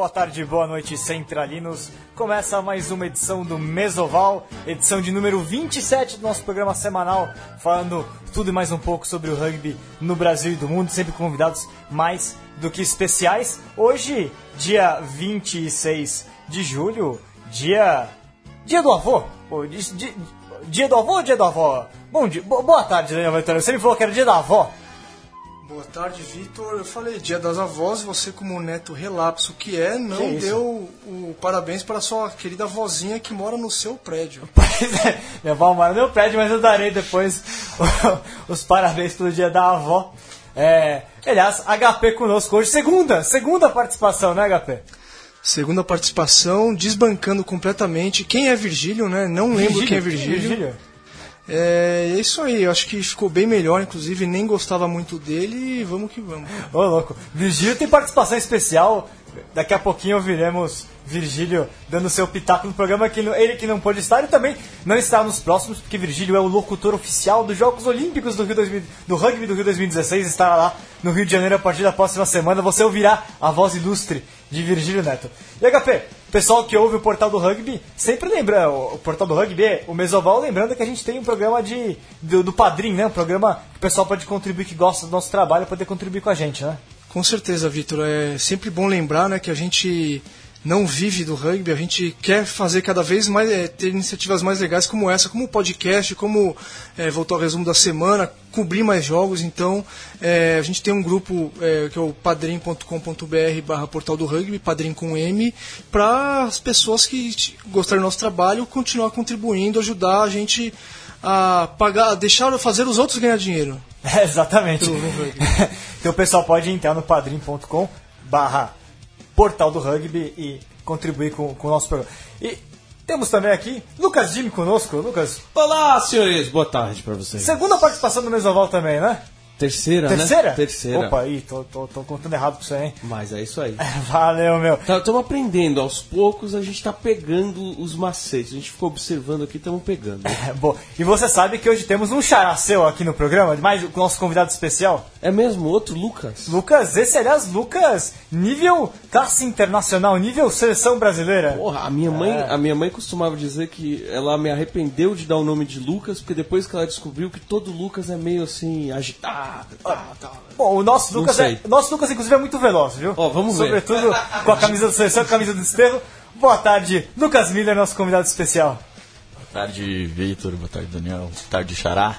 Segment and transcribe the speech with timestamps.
[0.00, 1.90] boa tarde, boa noite, centralinos.
[2.16, 7.28] Começa mais uma edição do Mesoval, edição de número 27 do nosso programa semanal,
[7.58, 11.12] falando tudo e mais um pouco sobre o rugby no Brasil e do mundo, sempre
[11.12, 13.60] convidados mais do que especiais.
[13.76, 18.08] Hoje, dia 26 de julho, dia.
[18.64, 19.24] Dia do avô?
[20.68, 21.86] Dia, do avô ou dia da avó?
[22.10, 23.60] Bom dia, bo- boa tarde, Daniel Vitória.
[23.60, 24.70] Você me falou que era dia da avó.
[25.70, 26.78] Boa tarde, Vitor.
[26.78, 31.36] Eu falei Dia das Avós, você como neto relapso que é, não Que deu o
[31.40, 34.42] parabéns para sua querida vozinha que mora no seu prédio.
[34.52, 37.40] Pois é, minha avó mora no meu prédio, mas eu darei depois
[38.48, 40.12] os parabéns pelo dia da avó.
[40.56, 44.80] É, aliás, HP conosco hoje, segunda, segunda participação, né, HP?
[45.40, 48.24] Segunda participação, desbancando completamente.
[48.24, 49.28] Quem é Virgílio, né?
[49.28, 50.66] Não lembro quem é Virgílio.
[50.66, 50.89] É,
[51.52, 55.84] é isso aí, eu acho que ficou bem melhor, inclusive nem gostava muito dele e
[55.84, 56.48] vamos que vamos.
[56.72, 57.16] Ô, louco.
[57.34, 59.10] Virgílio tem participação especial.
[59.54, 64.00] Daqui a pouquinho ouviremos Virgílio dando seu pitaco no programa, que ele que não pôde
[64.00, 67.86] estar e também não está nos próximos, porque Virgílio é o locutor oficial dos Jogos
[67.86, 71.56] Olímpicos do, Rio 2000, do Rugby do Rio 2016, estará lá no Rio de Janeiro
[71.56, 72.62] a partir da próxima semana.
[72.62, 75.30] Você ouvirá a voz ilustre de Virgílio Neto.
[75.60, 79.80] E HP, pessoal que ouve o Portal do Rugby, sempre lembra, o, Portal do Rugby,
[79.86, 82.54] o Mesoval, lembrando que a gente tem um programa de, do, do
[82.94, 83.06] né?
[83.06, 86.30] Um programa que o pessoal pode contribuir, que gosta do nosso trabalho, poder contribuir com
[86.30, 86.76] a gente, né?
[87.08, 88.06] Com certeza, Vitor.
[88.06, 90.22] É sempre bom lembrar né, que a gente
[90.64, 94.60] não vive do rugby, a gente quer fazer cada vez mais, é, ter iniciativas mais
[94.60, 96.54] legais como essa, como o podcast, como
[96.98, 99.40] é, voltar ao resumo da semana, cobrir mais jogos.
[99.40, 99.84] Então,
[100.20, 101.52] é, a gente tem um grupo
[101.92, 105.54] que é o padrim.com.br barra portal do rugby, padrim com M,
[105.90, 110.74] para as pessoas que gostarem do nosso trabalho continuar contribuindo, ajudar a gente
[111.22, 113.80] a pagar, deixar fazer os outros ganhar dinheiro.
[114.04, 114.90] É, exatamente.
[116.00, 117.86] Então o pessoal pode entrar no padrim.com
[118.22, 118.74] barra
[119.40, 122.14] portal do rugby e contribuir com, com o nosso programa.
[122.42, 122.58] E
[123.06, 124.98] temos também aqui Lucas Jimmy conosco.
[124.98, 126.50] Lucas, Olá, senhores.
[126.50, 127.42] Boa tarde pra vocês.
[127.42, 129.22] segunda participação do Mesoval também, né?
[129.60, 130.42] Terceira, Terceira?
[130.50, 130.54] né?
[130.56, 131.06] Terceira.
[131.06, 132.94] Opa, aí, tô, tô, tô contando errado pra você, hein?
[133.02, 133.76] Mas é isso aí.
[134.08, 134.74] Valeu, meu.
[134.74, 138.52] Estamos aprendendo, aos poucos a gente tá pegando os macetes.
[138.52, 140.22] A gente ficou observando aqui, estamos pegando.
[140.48, 143.84] É, bom, e você sabe que hoje temos um xará seu aqui no programa, mais
[143.84, 145.06] o nosso convidado especial.
[145.20, 146.48] É mesmo outro, Lucas?
[146.48, 151.52] Lucas, esse aliás, Lucas, nível classe internacional, nível seleção brasileira.
[151.52, 152.48] Porra, a minha mãe, É.
[152.48, 156.20] a minha mãe costumava dizer que ela me arrependeu de dar o nome de Lucas,
[156.20, 159.49] porque depois que ela descobriu que todo Lucas é meio assim agitado,
[159.82, 160.32] tá, tá.
[160.56, 163.14] Bom, o nosso Lucas, é, o nosso Lucas, inclusive, é muito veloz, viu?
[163.16, 163.64] Ó, vamos ver.
[163.64, 166.00] Sobretudo com a camisa do seleção, a camisa do desterro.
[166.34, 168.78] Boa tarde, Lucas Miller, nosso convidado especial.
[169.34, 170.52] Boa tarde, Vitor.
[170.52, 171.18] Boa tarde, Daniel.
[171.18, 172.18] Boa tarde, Xará.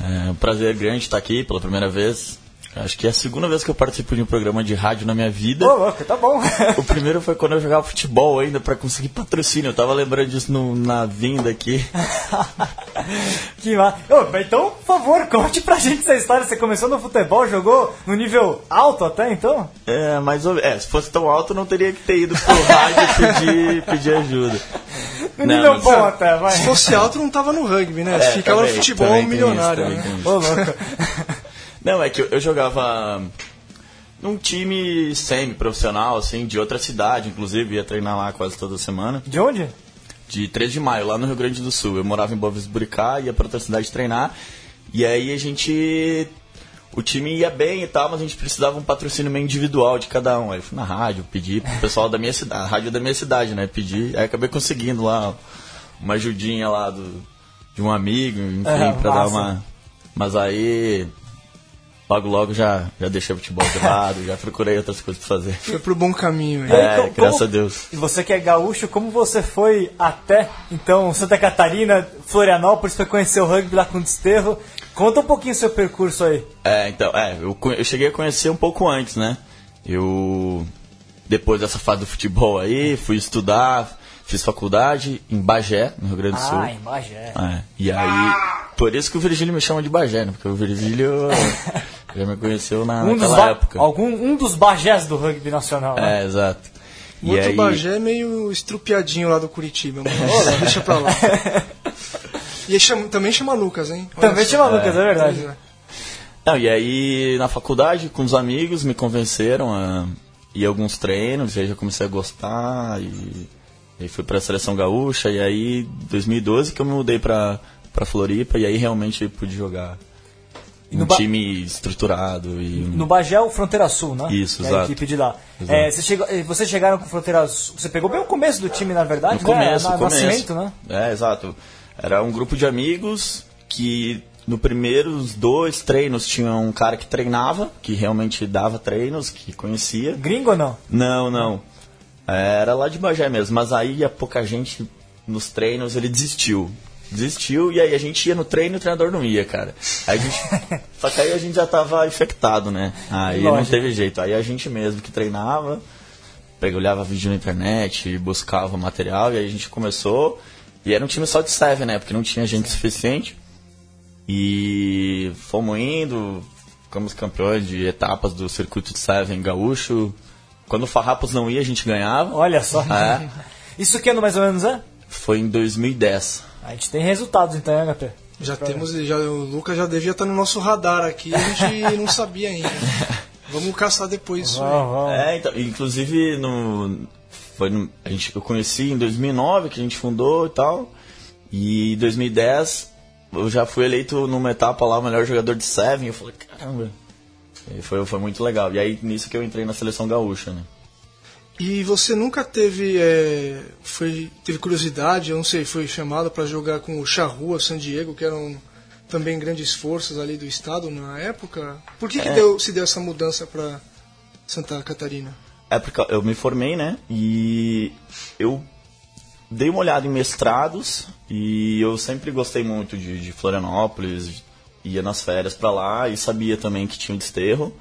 [0.00, 2.38] É um prazer grande estar aqui pela primeira vez.
[2.78, 5.14] Acho que é a segunda vez que eu participo de um programa de rádio na
[5.14, 5.66] minha vida.
[5.66, 6.40] Ô, louco, tá bom.
[6.76, 9.70] O primeiro foi quando eu jogava futebol ainda para conseguir patrocínio.
[9.70, 11.82] Eu tava lembrando disso no- na vinda aqui.
[13.62, 13.76] que.
[13.76, 16.44] Ô, então, por favor, conte pra gente essa história.
[16.44, 19.68] Você começou no futebol, jogou no nível alto até então?
[19.86, 23.14] É, mas é, se fosse tão alto, eu não teria que ter ido pro rádio
[23.16, 24.60] pedir, pedir ajuda.
[25.38, 26.52] No Não, nível mas- bom até, vai.
[26.52, 28.16] Se fosse alto, não tava no rugby, né?
[28.16, 29.88] É, Ficava também, no futebol milionário.
[29.92, 30.16] isso, né?
[30.18, 30.28] isso.
[30.28, 30.74] Ô, louco.
[31.86, 33.22] Não, é que eu, eu jogava
[34.20, 39.22] num time semi-profissional, assim, de outra cidade, inclusive, ia treinar lá quase toda semana.
[39.26, 39.68] De onde?
[40.28, 41.96] de 3 de maio, lá no Rio Grande do Sul.
[41.96, 44.34] Eu morava em do Buricá, ia pra outra cidade treinar.
[44.92, 46.26] E aí a gente.
[46.92, 50.06] O time ia bem e tal, mas a gente precisava um patrocínio meio individual de
[50.06, 50.50] cada um.
[50.50, 53.14] Aí eu fui na rádio, pedi pro pessoal da minha cidade, a rádio da minha
[53.14, 53.66] cidade, né?
[53.66, 55.34] Pedi, aí acabei conseguindo lá
[56.00, 57.22] uma ajudinha lá do,
[57.74, 59.36] de um amigo, enfim, É, pra dar massa.
[59.36, 59.64] uma.
[60.14, 61.06] Mas aí.
[62.08, 65.54] Logo, logo já, já deixei o futebol de lado, já procurei outras coisas pra fazer.
[65.54, 66.64] Foi pro bom caminho.
[66.64, 66.72] hein?
[66.72, 67.86] É, Como- graças como- a Deus.
[67.92, 73.40] E você que é gaúcho, como você foi até, então, Santa Catarina, Florianópolis, foi conhecer
[73.40, 74.56] o rugby lá com o Desterro?
[74.94, 76.46] Conta um pouquinho o seu percurso aí.
[76.64, 79.36] É, então, é, eu, eu cheguei a conhecer um pouco antes, né?
[79.84, 80.64] Eu,
[81.28, 86.36] depois dessa fase do futebol aí, fui estudar, fiz faculdade em Bagé, no Rio Grande
[86.36, 86.58] do Sul.
[86.58, 87.32] Ah, em Bagé.
[87.36, 88.32] É, e aí,
[88.76, 90.32] por isso que o Virgílio me chama de Bagé, né?
[90.32, 91.28] Porque o Virgílio
[92.16, 93.78] já me conheceu na, Um naquela época.
[93.78, 95.96] algum, um dos Bagés do rugby nacional.
[95.96, 96.22] né?
[96.22, 96.70] É, exato.
[97.22, 101.10] O E outro aí, Bagé é meio estrupiadinho lá do Curitiba, mas deixa pra lá.
[102.68, 104.10] E chama- também chama Lucas, hein?
[104.16, 105.38] Olha Também chama Lucas, é verdade.
[105.40, 105.56] Pois é.
[106.44, 110.04] Não, e aí na faculdade, com os amigos, me convenceram a
[110.54, 113.48] ir a alguns treinos, e aí já comecei a gostar, e, e
[114.00, 117.60] aí fui pra seleção gaúcha, e aí 2012 que eu me mudei pra,
[117.92, 119.96] pra Floripa, e aí realmente pude jogar
[120.96, 124.32] no um Ba- time estruturado e No Bagé, o Fronteira Sul, né?
[124.32, 124.84] Isso, que é a exato.
[124.92, 125.36] equipe de lá.
[125.68, 127.74] É, você chegou, eh, vocês chegaram com Fronteira Sul.
[127.78, 129.90] Você pegou bem o começo do time, na verdade, no começo, né?
[129.90, 130.24] Na, no começo.
[130.26, 130.72] Nascimento, né?
[130.88, 131.54] É, exato.
[131.98, 137.70] Era um grupo de amigos que no primeiros dois treinos tinha um cara que treinava,
[137.82, 140.12] que realmente dava treinos, que conhecia.
[140.16, 140.76] Gringo ou não?
[140.88, 141.60] Não, não.
[142.26, 144.88] Era lá de Bagé mesmo, mas aí a pouca gente
[145.26, 146.70] nos treinos ele desistiu.
[147.10, 149.74] Desistiu e aí a gente ia no treino e o treinador não ia, cara.
[150.06, 150.38] Aí a gente,
[150.98, 152.92] só que aí a gente já tava infectado, né?
[153.10, 153.70] Aí não Lógico.
[153.70, 154.20] teve jeito.
[154.20, 155.80] Aí a gente mesmo que treinava,
[156.58, 160.40] pega, olhava vídeo na internet, buscava material e aí a gente começou.
[160.84, 161.98] E era um time só de Seven, né?
[161.98, 163.36] Porque não tinha gente suficiente.
[164.28, 166.42] E fomos indo,
[166.84, 170.12] ficamos campeões de etapas do circuito de Seven gaúcho.
[170.68, 172.34] Quando o Farrapos não ia, a gente ganhava.
[172.34, 172.82] Olha só.
[172.82, 173.28] É.
[173.78, 174.80] Isso que ano mais ou menos é?
[175.08, 176.42] Foi em 2010.
[176.66, 178.10] A gente tem resultados então, hein, HP?
[178.40, 182.06] Já temos, já, o Lucas já devia estar no nosso radar aqui, a gente não
[182.08, 182.68] sabia ainda.
[183.50, 184.68] Vamos caçar depois isso aí.
[184.70, 185.12] Vamos, vamos.
[185.12, 187.06] É, então, inclusive no,
[187.56, 190.90] foi no- a gente, eu conheci em 2009 que a gente fundou e tal.
[191.52, 192.90] E em 2010
[193.32, 196.08] eu já fui eleito numa etapa lá o melhor jogador de Seven.
[196.08, 196.90] Eu falei, caramba.
[197.74, 198.72] E foi, foi muito legal.
[198.74, 200.62] E aí nisso que eu entrei na seleção gaúcha, né?
[201.58, 206.80] E você nunca teve, é, foi, teve curiosidade, eu não sei, foi chamado para jogar
[206.80, 208.60] com o Charrua, San Diego, que eram
[209.08, 211.82] também grandes forças ali do estado na época?
[211.98, 213.80] Por que, que deu, se deu essa mudança para
[214.46, 215.34] Santa Catarina?
[215.70, 216.98] É porque eu me formei, né?
[217.08, 217.90] E
[218.38, 218.62] eu
[219.50, 224.42] dei uma olhada em mestrados e eu sempre gostei muito de, de Florianópolis,
[224.84, 227.74] ia nas férias pra lá e sabia também que tinha o desterro.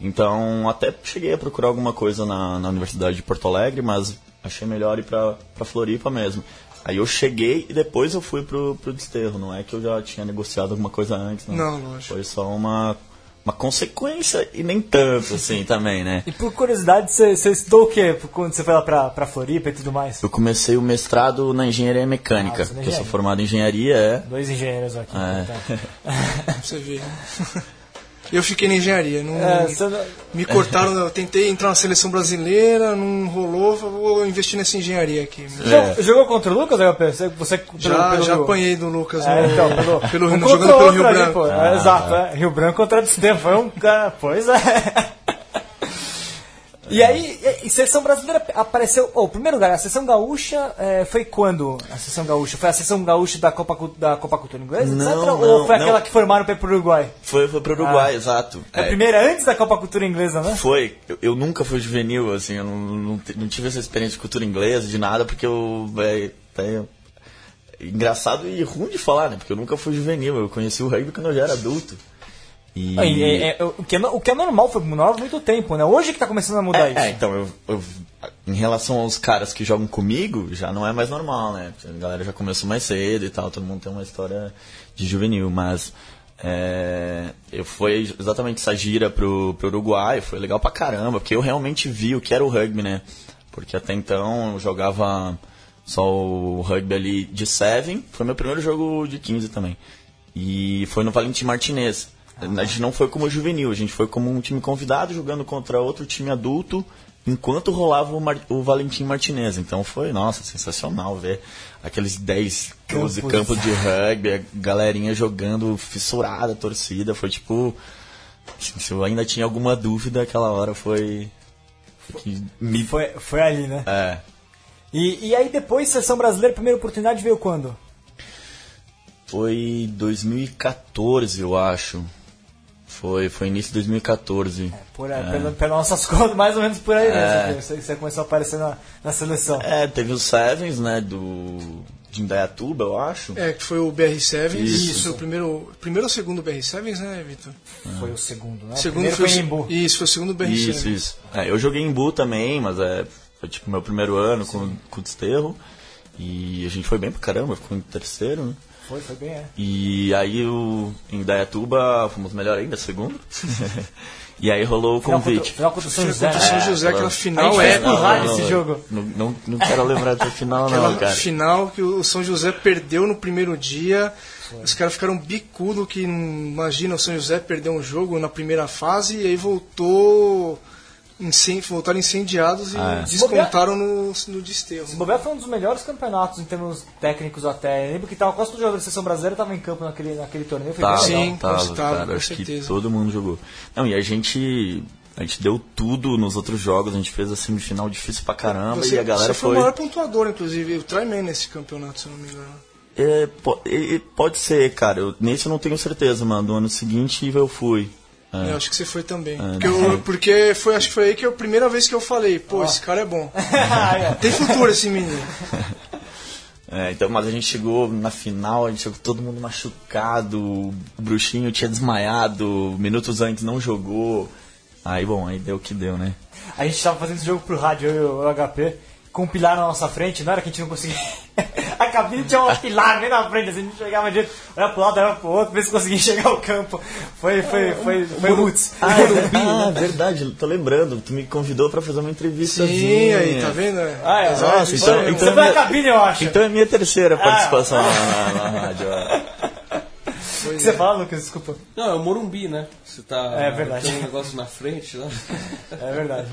[0.00, 4.66] Então até cheguei a procurar alguma coisa na, na Universidade de Porto Alegre, mas achei
[4.66, 6.42] melhor ir pra, pra Floripa mesmo.
[6.84, 10.00] Aí eu cheguei e depois eu fui pro, pro desterro, não é que eu já
[10.00, 11.54] tinha negociado alguma coisa antes, não.
[11.54, 12.14] Não, lógico.
[12.14, 12.96] Foi só uma,
[13.44, 16.22] uma consequência e nem tanto assim também, né?
[16.26, 19.72] E por curiosidade, você, estudou o quê quando você foi lá pra, pra Floripa e
[19.72, 20.22] tudo mais?
[20.22, 22.54] Eu comecei o mestrado na engenharia mecânica.
[22.54, 23.06] Ah, que eu sou engenharia.
[23.06, 24.18] formado em engenharia, é.
[24.20, 25.14] Dois engenheiros aqui.
[25.14, 25.42] É.
[25.42, 25.78] então.
[26.62, 27.02] Você ver.
[28.32, 30.00] Eu fiquei na engenharia, não, É, não-
[30.32, 35.46] me cortaram, eu tentei entrar na seleção brasileira, não rolou, vou investir nessa engenharia aqui.
[35.64, 35.68] É.
[35.68, 37.12] Jogou- Jogou contra o Lucas, HP?
[37.12, 40.38] Você, você pelo- Já, pelo- já apanhei do Lucas É, no- então, pelo, pelo, um
[40.48, 41.32] jogando o pelo Rio ali, Branco.
[41.32, 41.46] pô.
[41.48, 42.34] É, exato, é.
[42.36, 43.04] Rio Branco contra.
[43.04, 44.12] Foi um cara.
[44.20, 44.54] Pois é.
[46.90, 49.10] E aí, e- seleção brasileira apareceu.
[49.14, 51.78] Oh, primeiro lugar, a seleção gaúcha é, foi quando?
[51.90, 52.56] A seleção gaúcha?
[52.56, 54.94] Foi a seleção gaúcha da Copa, da Copa Cultura Inglesa?
[54.94, 55.26] Não, etc?
[55.26, 55.84] não, Ou foi não.
[55.84, 57.10] aquela que formaram para ir pro Uruguai?
[57.22, 58.16] Foi, foi pro Uruguai, Ah.
[58.16, 58.62] exato.
[58.72, 60.56] A É, primeira antes da Copa Cultura Inglesa, né?
[60.56, 60.96] Foi.
[61.08, 64.44] Eu, eu nunca fui juvenil, assim, eu não, não, não tive essa experiência de cultura
[64.44, 65.88] inglesa, de nada, porque eu.
[65.98, 66.82] É, é
[67.80, 69.36] engraçado e ruim de falar, né?
[69.36, 71.96] Porque eu nunca fui juvenil, eu conheci o rugby quando eu já era adulto.
[72.74, 72.94] E.
[72.96, 75.76] E, é- é- o, que é, o que é normal, foi normal há muito tempo,
[75.76, 75.84] né?
[75.84, 76.98] Hoje que tá começando a mudar É, isso.
[77.00, 77.82] é, então, eu, eu-
[78.46, 81.72] em relação aos caras que jogam comigo, já não é mais normal, né?
[81.84, 84.52] A galera já começou mais cedo e tal, todo mundo tem uma história
[84.94, 85.92] de juvenil, mas
[86.42, 91.40] é, eu fui exatamente essa gira pro, pro Uruguai, foi legal pra caramba, porque eu
[91.40, 93.02] realmente vi o que era o rugby, né?
[93.50, 95.38] Porque até então eu jogava
[95.84, 99.76] só o rugby ali de Seven, foi meu primeiro jogo de 15 também.
[100.34, 102.08] E foi no Valentim Martinez.
[102.40, 105.80] A gente não foi como juvenil, a gente foi como um time convidado jogando contra
[105.80, 106.84] outro time adulto
[107.26, 109.58] enquanto rolava o, Mar o Valentim Martinez.
[109.58, 111.40] Então foi, nossa, sensacional ver
[111.82, 113.38] aqueles 10, 12 Campos.
[113.38, 117.14] campos de rugby, a galerinha jogando fissurada, torcida.
[117.14, 117.74] Foi tipo.
[118.58, 121.30] assim, se eu ainda tinha alguma dúvida, aquela hora foi.
[122.18, 122.84] Que me.
[122.84, 123.84] Foi, foi ali, né?
[123.86, 124.18] É.
[124.92, 127.76] E, e aí depois, seleção brasileira, primeira oportunidade veio quando?
[129.26, 132.04] Foi 2014, eu acho.
[132.90, 134.72] Foi, foi início de 2014.
[134.94, 137.62] Por, aí, pela- pelas nossas contas, mais ou menos por aí mesmo.
[137.62, 139.60] Você, você começou a aparecer na, na seleção.
[139.62, 143.32] É, teve os Sevens, né, do de Indaiatuba, eu acho.
[143.38, 144.56] É, que foi o BR7.
[144.56, 144.90] Isso.
[144.90, 147.52] Isso, foi o primeiro, primeiro ou segundo BR7, né, Vitor?
[148.00, 148.74] Foi o segundo, né?
[148.74, 149.66] Segundo Primeiro foi, foi o em Embu.
[149.70, 150.50] Isso, foi o segundo BR7.
[150.50, 151.16] Isso, isso.
[151.32, 153.06] É, eu joguei em Bu também, mas é,
[153.38, 155.56] foi tipo meu primeiro ano com, com o Desterro.
[156.18, 158.54] E a gente foi bem pra caramba, ficou em terceiro, né?
[158.90, 159.44] Foi, foi bem, é.
[159.56, 163.14] E aí o, em Indaiatuba fomos melhor ainda, segundo.
[164.40, 165.52] e aí rolou o Final contra, convite.
[165.52, 166.26] final contra o São José.
[166.26, 166.60] Contra o São?
[166.60, 167.90] José, aquela A final fez épica.
[167.90, 168.80] por rádio esse jogo.
[168.90, 171.12] Não, não, não quero lembrar dessa final, não, Aquela cara.
[171.12, 174.12] final que o São José perdeu no primeiro dia.
[174.64, 179.18] Os caras ficaram bicudo que imagina o São José perder um jogo na primeira fase
[179.18, 180.58] e aí voltou
[181.20, 183.08] incen- voltaram incendiados e Ah, é.
[183.10, 184.86] descontaram no, no desterro.
[184.92, 187.88] O Bobé foi um dos melhores campeonatos em termos técnicos até.
[187.88, 190.44] Eu lembro que tava, quase todo jogador da seleção brasileira estava em campo naquele, naquele
[190.44, 190.72] torneio.
[190.74, 190.98] Foi Tava.
[191.02, 192.06] Sim, tava, tava, cara.
[192.06, 192.66] com Acho que certeza.
[192.68, 193.38] todo mundo jogou.
[193.76, 194.82] Não, e a gente.
[195.16, 198.76] A gente deu tudo nos outros jogos, a gente fez a semifinal difícil pra caramba
[198.76, 199.56] Você, e a galera você foi foi.
[199.56, 202.54] o maior pontuador, inclusive, o Tryman nesse campeonato, se eu não me engano.
[202.96, 203.28] É,
[204.16, 205.00] pode ser, cara.
[205.00, 206.48] Eu, nesse eu não tenho certeza, mano.
[206.48, 207.90] No ano seguinte eu fui.
[208.32, 208.50] É.
[208.52, 209.34] Eu acho que você foi também.
[209.34, 211.94] É, porque, eu- porque foi, acho que foi aí que é a primeira vez que
[211.94, 213.30] eu falei, pô, esse cara é bom.
[214.20, 215.20] Tem futuro esse menino.
[216.72, 220.74] É, então, mas a gente chegou na final, a gente chegou todo mundo machucado, o
[220.96, 224.30] bruxinho tinha desmaiado, minutos antes não jogou.
[224.84, 226.14] Aí, bom, aí deu o que deu, né?
[226.56, 228.76] A gente tava fazendo esse jogo pro rádio, eu e o HP,
[229.12, 230.96] com um pilar na nossa frente, não era que a gente não conseguia.
[231.80, 234.82] a cabine tinha um pilar bem na frente, assim, a gente chegava de olhava pro
[234.82, 236.80] lado, olhava pro outro, ver se conseguia enxergar o campo.
[237.20, 238.74] Foi, foi, foi, foi roots.
[238.82, 239.04] Ah, é,
[239.36, 241.00] ah, verdade, tô lembrando.
[241.00, 242.66] Tu me convidou pra fazer uma entrevista.
[242.66, 243.80] Sim, aí, tá vendo?
[244.04, 246.24] Ah, é, Nossa, isso então- então- Você foi na cabine, eu acho.
[246.24, 247.18] Então é minha terceira Ah.
[247.18, 248.86] participação na, na- na rádio.
[250.46, 251.20] O que você fala, Lucas?
[251.20, 251.54] Desculpa.
[251.76, 252.66] Não, é o Morumbi, né?
[252.84, 253.34] Você tá.
[253.38, 253.84] É verdade.
[253.84, 255.06] Tem um negócio na frente lá.
[255.72, 256.26] É verdade.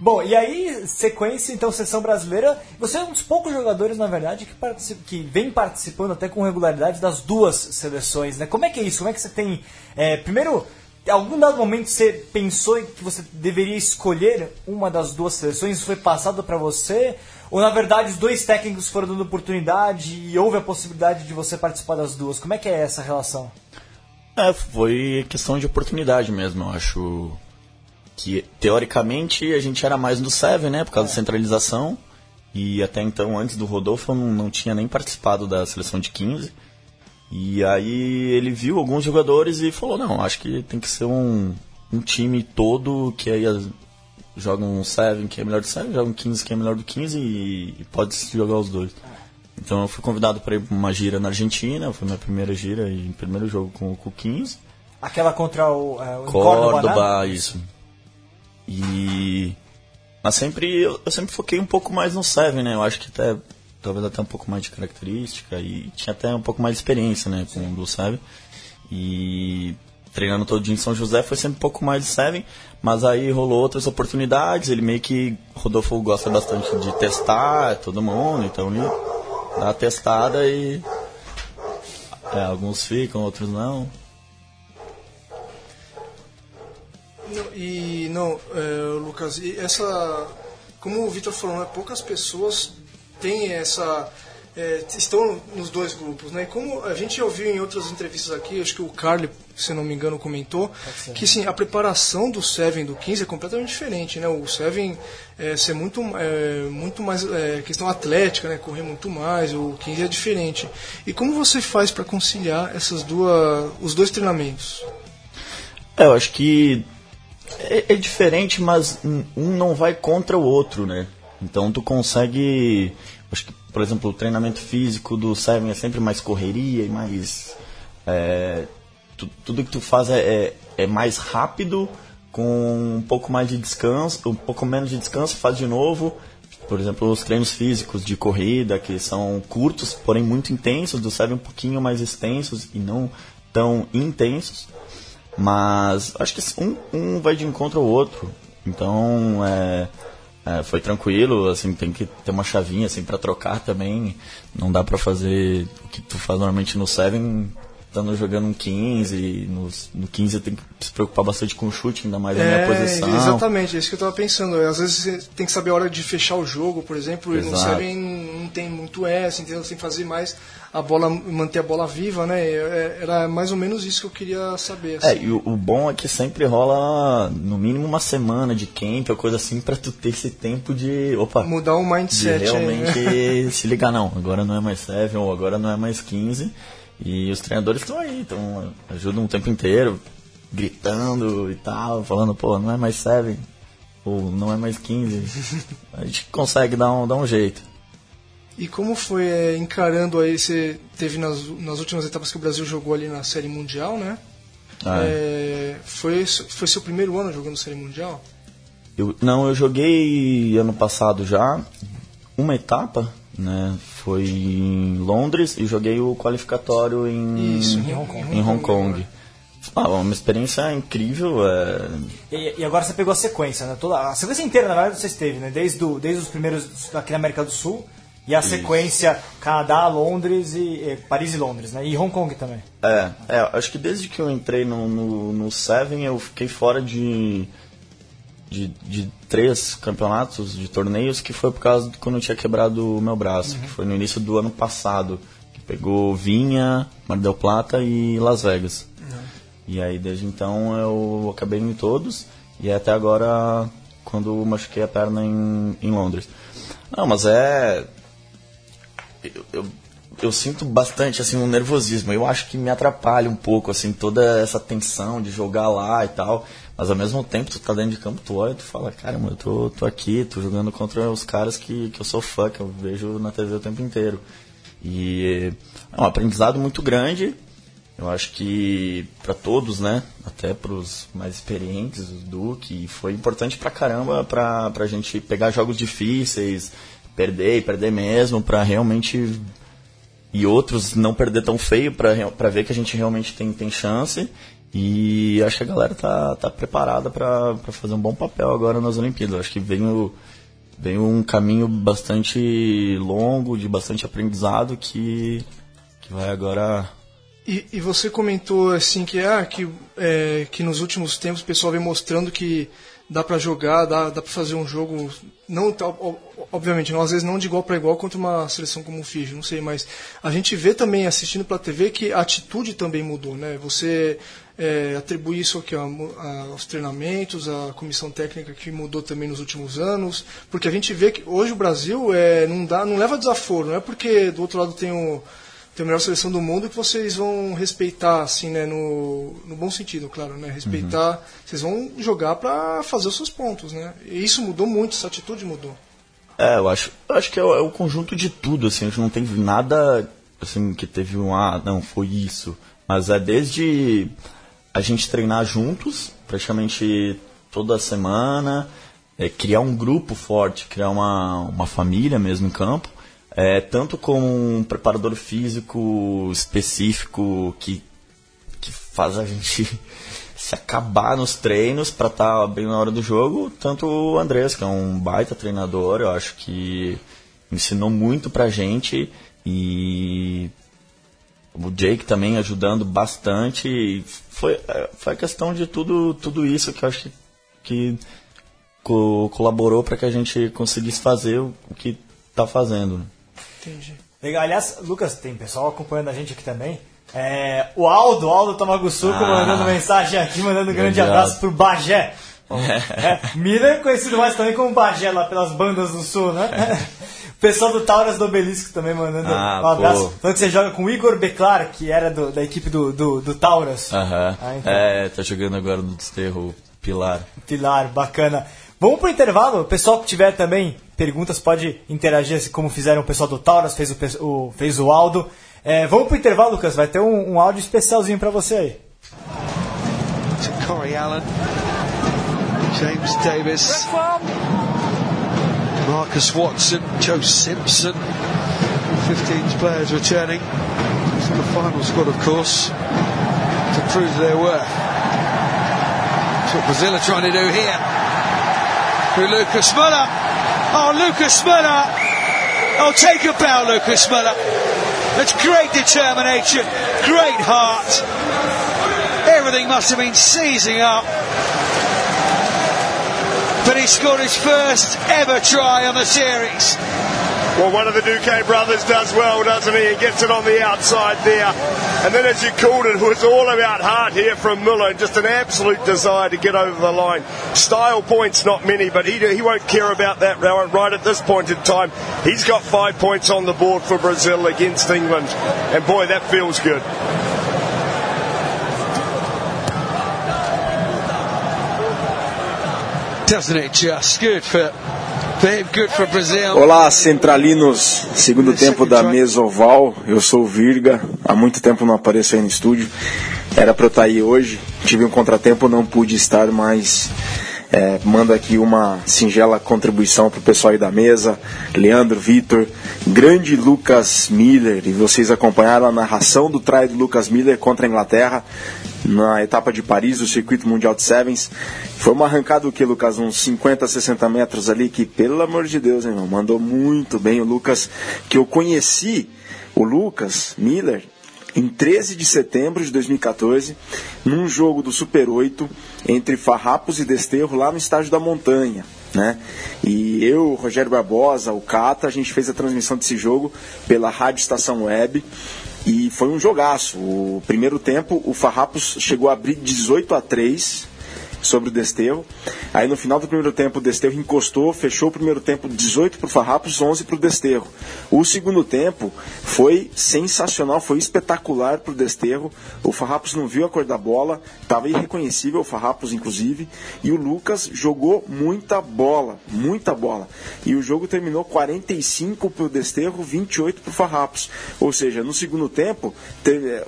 [0.00, 2.58] Bom, e aí, sequência, então, seleção brasileira.
[2.78, 6.42] Você é um dos poucos jogadores, na verdade, que, participa, que vem participando até com
[6.42, 8.46] regularidade das duas seleções, né?
[8.46, 8.98] Como é que é isso?
[8.98, 9.62] Como é que você tem.
[9.94, 10.66] é, primeiro,
[11.06, 15.76] algum dado momento você pensou que você deveria escolher uma das duas seleções?
[15.76, 17.16] Isso foi passado pra você?
[17.50, 21.58] Ou, na verdade, os dois técnicos foram dando oportunidade e houve a possibilidade de você
[21.58, 22.38] participar das duas?
[22.38, 23.52] Como é que é essa relação?
[24.36, 27.32] É, foi questão de oportunidade mesmo, eu acho.
[28.22, 30.84] Que teoricamente a gente era mais do Seven, né?
[30.84, 31.96] Por causa da centralização.
[32.54, 36.10] E até então, antes do Rodolfo, eu não, não tinha nem participado da seleção de
[36.10, 36.52] 15.
[37.32, 41.54] E aí ele viu alguns jogadores e falou, não, acho que tem que ser um,
[41.92, 43.68] um time todo que aí as-
[44.36, 46.82] joga um 7 que é melhor do 7, joga um 15 que é melhor do
[46.82, 48.90] 15 e, e pode se jogar os dois.
[49.56, 52.88] Então eu fui convidado para ir pra uma gira na Argentina, foi minha primeira gira
[52.90, 54.58] e primeiro jogo com, com o 15.
[55.00, 56.82] Aquela contra o, é, o Córdoba, né?
[56.82, 57.60] Córdoba, isso.
[58.70, 59.56] E.
[60.22, 60.80] Mas sempre.
[60.80, 62.74] Eu, eu sempre foquei um pouco mais no Seven, né?
[62.74, 63.36] Eu acho que até.
[63.82, 67.30] Talvez até um pouco mais de característica e tinha até um pouco mais de experiência,
[67.30, 67.46] né?
[67.52, 68.20] Com o do Seven.
[68.90, 69.74] E.
[70.12, 72.44] Treinando todo dia em São José foi sempre um pouco mais de Seven,
[72.82, 74.68] mas aí rolou outras oportunidades.
[74.68, 75.36] Ele meio que.
[75.54, 78.80] Rodolfo gosta bastante de testar todo mundo, então ele
[79.58, 80.80] dá a testada e.
[82.32, 83.48] é, alguns ficam, outros.
[83.48, 83.88] Não,
[87.54, 90.26] E não, é, Lucas, e essa,
[90.80, 92.72] como o Vitor falou, né, poucas pessoas
[93.20, 94.10] têm essa,
[94.56, 96.44] é, estão nos dois grupos, né?
[96.44, 99.94] Como a gente ouviu em outras entrevistas aqui, acho que o Carly, se não me
[99.94, 100.70] engano, comentou
[101.14, 104.26] que sim, a preparação do Seven e do 15 é completamente diferente, né?
[104.26, 104.98] O Seven
[105.38, 108.58] é, ser muito, é, muito mais é, questão atlética, né?
[108.58, 110.68] Correr muito mais, o 15 é diferente.
[111.06, 114.84] E como você faz para conciliar essas duas, os dois treinamentos?
[115.96, 116.84] É, eu acho que
[117.58, 121.06] é, é diferente, mas um não vai contra o outro, né?
[121.42, 122.92] Então tu consegue.
[123.32, 127.54] Acho que, por exemplo, o treinamento físico do Seven é sempre mais correria e mais.
[128.06, 128.64] é,
[129.16, 131.88] tu- tudo que tu faz é, é, é mais rápido,
[132.32, 136.14] com um pouco mais de descanso, um pouco menos de descanso, faz de novo.
[136.68, 141.34] Por exemplo, os treinos físicos de corrida, que são curtos, porém muito intensos, do Seven
[141.34, 143.10] um pouquinho mais extensos e não
[143.52, 144.68] tão intensos.
[145.40, 148.30] Mas acho que um, um vai de encontro ao outro.
[148.66, 149.88] Então é,
[150.44, 154.14] é, foi tranquilo, assim, tem que ter uma chavinha assim para trocar também.
[154.54, 157.50] Não dá pra fazer o que tu faz normalmente no Seven,
[157.90, 159.48] estando jogando um 15.
[159.50, 162.66] No, no 15 tem que se preocupar bastante com o chute, ainda mais na minha
[162.66, 163.14] posição.
[163.16, 164.56] Exatamente, é isso que eu estava pensando.
[164.60, 167.42] Às vezes você tem que saber a hora de fechar o jogo, por exemplo, e
[167.42, 167.70] no Exato.
[167.74, 167.96] Seven
[168.40, 169.62] não tem muito essa, entendeu?
[169.62, 170.36] Você tem que fazer mais
[170.72, 172.40] a bola, manter a bola viva, né?
[172.40, 175.00] É- Era mais ou menos isso que eu queria saber.
[175.02, 175.24] É, assim.
[175.24, 179.16] e o, o bom é que sempre rola no mínimo uma semana de camp ou
[179.16, 181.16] coisa assim pra tu ter esse tempo de.
[181.16, 182.44] Opa, Mudar o de mindset.
[182.44, 182.92] aí, né?
[182.92, 186.52] realmente se ligar, não, agora não é mais 7 ou agora não é mais 15.
[187.04, 190.00] E os treinadores estão aí, então ajudam o tempo inteiro,
[190.52, 193.38] gritando e tal, falando, pô, não é mais 7
[194.04, 195.66] ou não é mais 15.
[195.92, 197.62] A gente consegue dar um, dar um jeito.
[198.58, 202.64] E como foi é, encarando aí, você teve nas, nas últimas etapas que o Brasil
[202.64, 204.18] jogou ali na Série Mundial, né?
[204.84, 208.22] Ah, É, foi, foi seu primeiro ano jogando Série Mundial?
[208.98, 211.64] Eu, não, eu joguei ano passado já
[212.36, 213.76] uma etapa, né?
[213.80, 219.06] Foi em Londres e joguei o qualificatório em, Isso, em Hong Kong.
[219.74, 221.46] Ah, uma experiência incrível.
[221.46, 221.88] É...
[222.32, 223.76] E, e, agora você pegou a sequência, né?
[223.78, 225.50] Toda, a sequência inteira, na verdade, você esteve, né?
[225.50, 227.86] Desde, desde os primeiros aqui na América do Sul
[228.26, 228.48] e a Isso.
[228.48, 231.86] sequência Canadá, Londres e, e, Paris e Londres, né?
[231.86, 232.62] E Hong Kong também.
[232.82, 236.80] É, é acho que desde que eu entrei no, no, no Seven eu fiquei fora
[236.80, 237.46] de,
[238.50, 242.96] de, de, três campeonatos, de torneios, que foi por causa de quando eu tinha quebrado
[242.96, 243.60] o meu braço, uhum.
[243.62, 245.20] que foi no início do ano passado.
[245.54, 248.90] Que pegou Vinha, Mar del Plata e Las Vegas.
[249.70, 252.26] E aí desde então eu acabei em todos
[252.58, 253.70] e até agora
[254.04, 256.28] quando machuquei a perna em, em Londres.
[256.94, 257.84] Não, mas é.
[259.22, 259.66] Eu, eu,
[260.22, 262.12] eu, sinto bastante assim um nervosismo.
[262.12, 266.08] Eu acho que me atrapalha um pouco assim toda essa tensão de jogar lá e
[266.08, 266.44] tal.
[266.80, 269.28] Mas ao mesmo tempo, tu tá dentro de campo, tu olha e tu fala, caramba,
[269.28, 272.58] eu tô, tô aqui, tô jogando contra os caras que, que eu sou fã, que
[272.58, 274.18] eu vejo na TV o tempo inteiro.
[274.82, 275.52] E
[275.92, 277.34] é um aprendizado muito grande,
[277.98, 283.58] eu acho que para todos, né, até para os mais experientes, o Duque, foi importante
[283.58, 286.72] pra caramba pra, pra gente pegar jogos difíceis,
[287.14, 289.38] perder e perder mesmo, pra realmente.
[290.32, 294.30] E outros não perder tão feio, pra ver que a gente realmente tem, tem chance.
[294.72, 298.98] E acho que a galera tá, tá preparada para fazer um bom papel agora nas
[298.98, 299.40] Olimpíadas.
[299.40, 300.14] Acho que vem, o,
[300.78, 305.44] vem um caminho bastante longo, de bastante aprendizado, que,
[306.00, 306.88] que vai agora
[307.46, 311.72] e, e, você comentou assim que ah, que, é, que nos últimos tempos o pessoal
[311.72, 312.68] vem mostrando que
[313.10, 315.10] dá para jogar, dá, dá para fazer um jogo
[315.48, 315.74] não
[316.52, 319.34] obviamente não, às vezes não de igual para igual contra uma seleção como o Fiji,
[319.34, 319.84] não sei, mas
[320.22, 323.58] a gente vê também assistindo para a TV que a atitude também mudou, né?
[323.60, 324.16] Você
[324.56, 329.40] é, atribui isso aqui a, a, aos treinamentos, à comissão técnica que mudou também nos
[329.40, 333.18] últimos anos, porque a gente vê que hoje o Brasil é, não dá, não leva
[333.18, 335.20] desaforo, não é porque do outro lado tem o
[335.80, 339.70] ter a melhor seleção do mundo que vocês vão respeitar, assim, né, no, no bom
[339.70, 341.24] sentido, claro, né, respeitar, uhum.
[341.46, 345.44] vocês vão jogar para fazer os seus pontos, né, e isso mudou muito, essa atitude
[345.44, 345.76] mudou.
[346.36, 348.88] É, eu acho, eu acho que é o, é o conjunto de tudo, assim, a
[348.88, 350.08] gente não tem nada,
[350.40, 354.08] assim, que teve um, ah, não, foi isso, mas é desde
[354.74, 357.18] a gente treinar juntos, praticamente
[357.50, 358.68] toda semana,
[359.18, 362.88] é, criar um grupo forte, criar uma, uma família mesmo em campo,
[363.36, 367.82] é, tanto com um preparador físico específico que,
[368.60, 369.78] que faz a gente
[370.36, 374.54] se acabar nos treinos para estar tá bem na hora do jogo, tanto o Andrés,
[374.54, 376.98] que é um baita treinador, eu acho que
[377.52, 379.10] ensinou muito pra gente
[379.44, 380.50] e
[381.54, 384.04] o Jake também ajudando bastante.
[384.30, 387.12] Foi, é, foi a questão de tudo, tudo isso que eu acho que,
[387.62, 387.98] que
[388.82, 391.98] co colaborou para que a gente conseguisse fazer o que
[392.30, 393.04] está fazendo.
[393.60, 393.94] Entendi.
[394.22, 394.42] Legal.
[394.42, 396.80] Aliás, Lucas, tem pessoal acompanhando a gente aqui também.
[397.14, 402.14] É, o Aldo, Aldo Tomagusuco, ah, mandando mensagem aqui, mandando um grande abraço pro Bagé.
[402.50, 406.48] é, Miller, conhecido mais também como Bagé lá pelas bandas do sul, né?
[407.30, 410.10] O pessoal do Tauras do Obelisco também mandando ah, um abraço.
[410.10, 410.10] Pô.
[410.20, 413.22] Falando que você joga com o Igor Beclar, que era do, da equipe do, do,
[413.22, 413.90] do Tauras.
[413.94, 414.36] Aham.
[414.42, 414.70] Ah, então.
[414.70, 417.20] É, tá jogando agora no Desterro Pilar.
[417.46, 418.46] Pilar, bacana.
[418.78, 419.62] Vamos pro intervalo.
[419.62, 423.90] O pessoal que tiver também perguntas pode interagir, como fizeram o pessoal do Tauras, fez
[423.90, 425.30] o, o fez o Aldo.
[425.64, 426.76] É, vamos pro intervalo, Lucas.
[426.76, 428.80] Vai ter um, um áudio especialzinho para você aí.
[430.42, 431.22] To Corey Allen,
[432.78, 433.88] James Davis,
[435.88, 437.94] Marcus Watson, Joe Simpson,
[439.08, 440.40] 15 players returning
[441.26, 444.68] from the final squad, of course, to prove their worth.
[446.44, 447.78] That's what Brazil are trying to do here
[449.14, 450.19] through Lucas Muller.
[450.72, 451.84] Oh, Lucas Muller.
[452.78, 454.34] Oh, take a bow, Lucas Muller.
[455.18, 456.62] That's great determination,
[457.04, 457.90] great heart.
[459.28, 461.04] Everything must have been seizing up.
[463.66, 466.76] But he scored his first ever try on the series.
[467.58, 469.88] Well, one of the Duque brothers does well, doesn't he?
[469.90, 471.52] He gets it on the outside there.
[472.02, 474.98] And then, as you called it, it was all about heart here from Muller and
[474.98, 477.22] just an absolute desire to get over the line.
[477.54, 481.50] Style points, not many, but he, he won't care about that right at this point
[481.50, 481.92] in time.
[482.24, 485.26] He's got five points on the board for Brazil against England.
[485.28, 486.80] And boy, that feels good.
[493.28, 494.72] Doesn't it just good for
[496.54, 499.94] Olá, centralinos, segundo tempo da mesa oval.
[500.06, 502.86] Eu sou o Virga, há muito tempo não apareço aí no estúdio.
[503.56, 507.08] Era para eu estar aí hoje, tive um contratempo, não pude estar, mas
[507.72, 511.38] é, mando aqui uma singela contribuição para o pessoal aí da mesa,
[511.74, 512.66] Leandro, Vitor,
[513.06, 517.88] grande Lucas Miller, e vocês acompanharam a narração do try do Lucas Miller contra a
[517.88, 518.44] Inglaterra.
[519.10, 521.50] Na etapa de Paris, do circuito mundial de Sevens.
[521.98, 523.18] Foi uma arrancada o que, Lucas?
[523.18, 527.40] Uns 50, 60 metros ali, que pelo amor de Deus, hein, irmão, mandou muito bem
[527.40, 527.90] o Lucas,
[528.28, 529.28] que eu conheci
[529.74, 531.02] o Lucas Miller
[531.54, 533.76] em 13 de setembro de 2014,
[534.24, 535.68] num jogo do Super 8
[536.08, 538.84] entre Farrapos e Desterro lá no estádio da Montanha.
[539.12, 539.36] Né?
[539.82, 543.52] E eu, Rogério Barbosa, o Cata, a gente fez a transmissão desse jogo
[543.88, 545.24] pela Rádio Estação Web
[545.86, 546.98] e foi um jogaço.
[546.98, 550.88] O primeiro tempo, o Farrapos chegou a abrir 18 a 3
[551.42, 552.24] sobre o Desterro.
[552.72, 556.26] Aí no final do primeiro tempo o Desterro encostou, fechou o primeiro tempo 18 para
[556.26, 557.66] o Farrapos, 11 para o Desterro.
[558.10, 562.52] O segundo tempo foi sensacional, foi espetacular para o Desterro.
[562.82, 566.68] O Farrapos não viu a cor da bola, estava irreconhecível o Farrapos inclusive,
[567.02, 570.28] e o Lucas jogou muita bola, muita bola.
[570.64, 574.50] E o jogo terminou 45 para o Desterro, 28 para o Farrapos.
[574.78, 576.14] Ou seja, no segundo tempo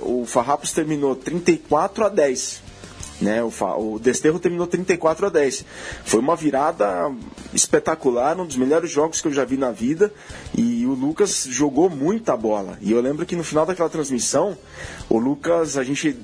[0.01, 2.72] o Farrapos terminou 34 a 10
[3.21, 3.43] né?
[3.43, 3.51] O,
[3.93, 5.65] o Desterro terminou 34 a 10.
[6.03, 7.11] Foi uma virada
[7.53, 10.13] espetacular, um dos melhores jogos que eu já vi na vida.
[10.57, 12.77] E o Lucas jogou muita bola.
[12.81, 14.57] E eu lembro que no final daquela transmissão,
[15.09, 16.17] o Lucas, a gente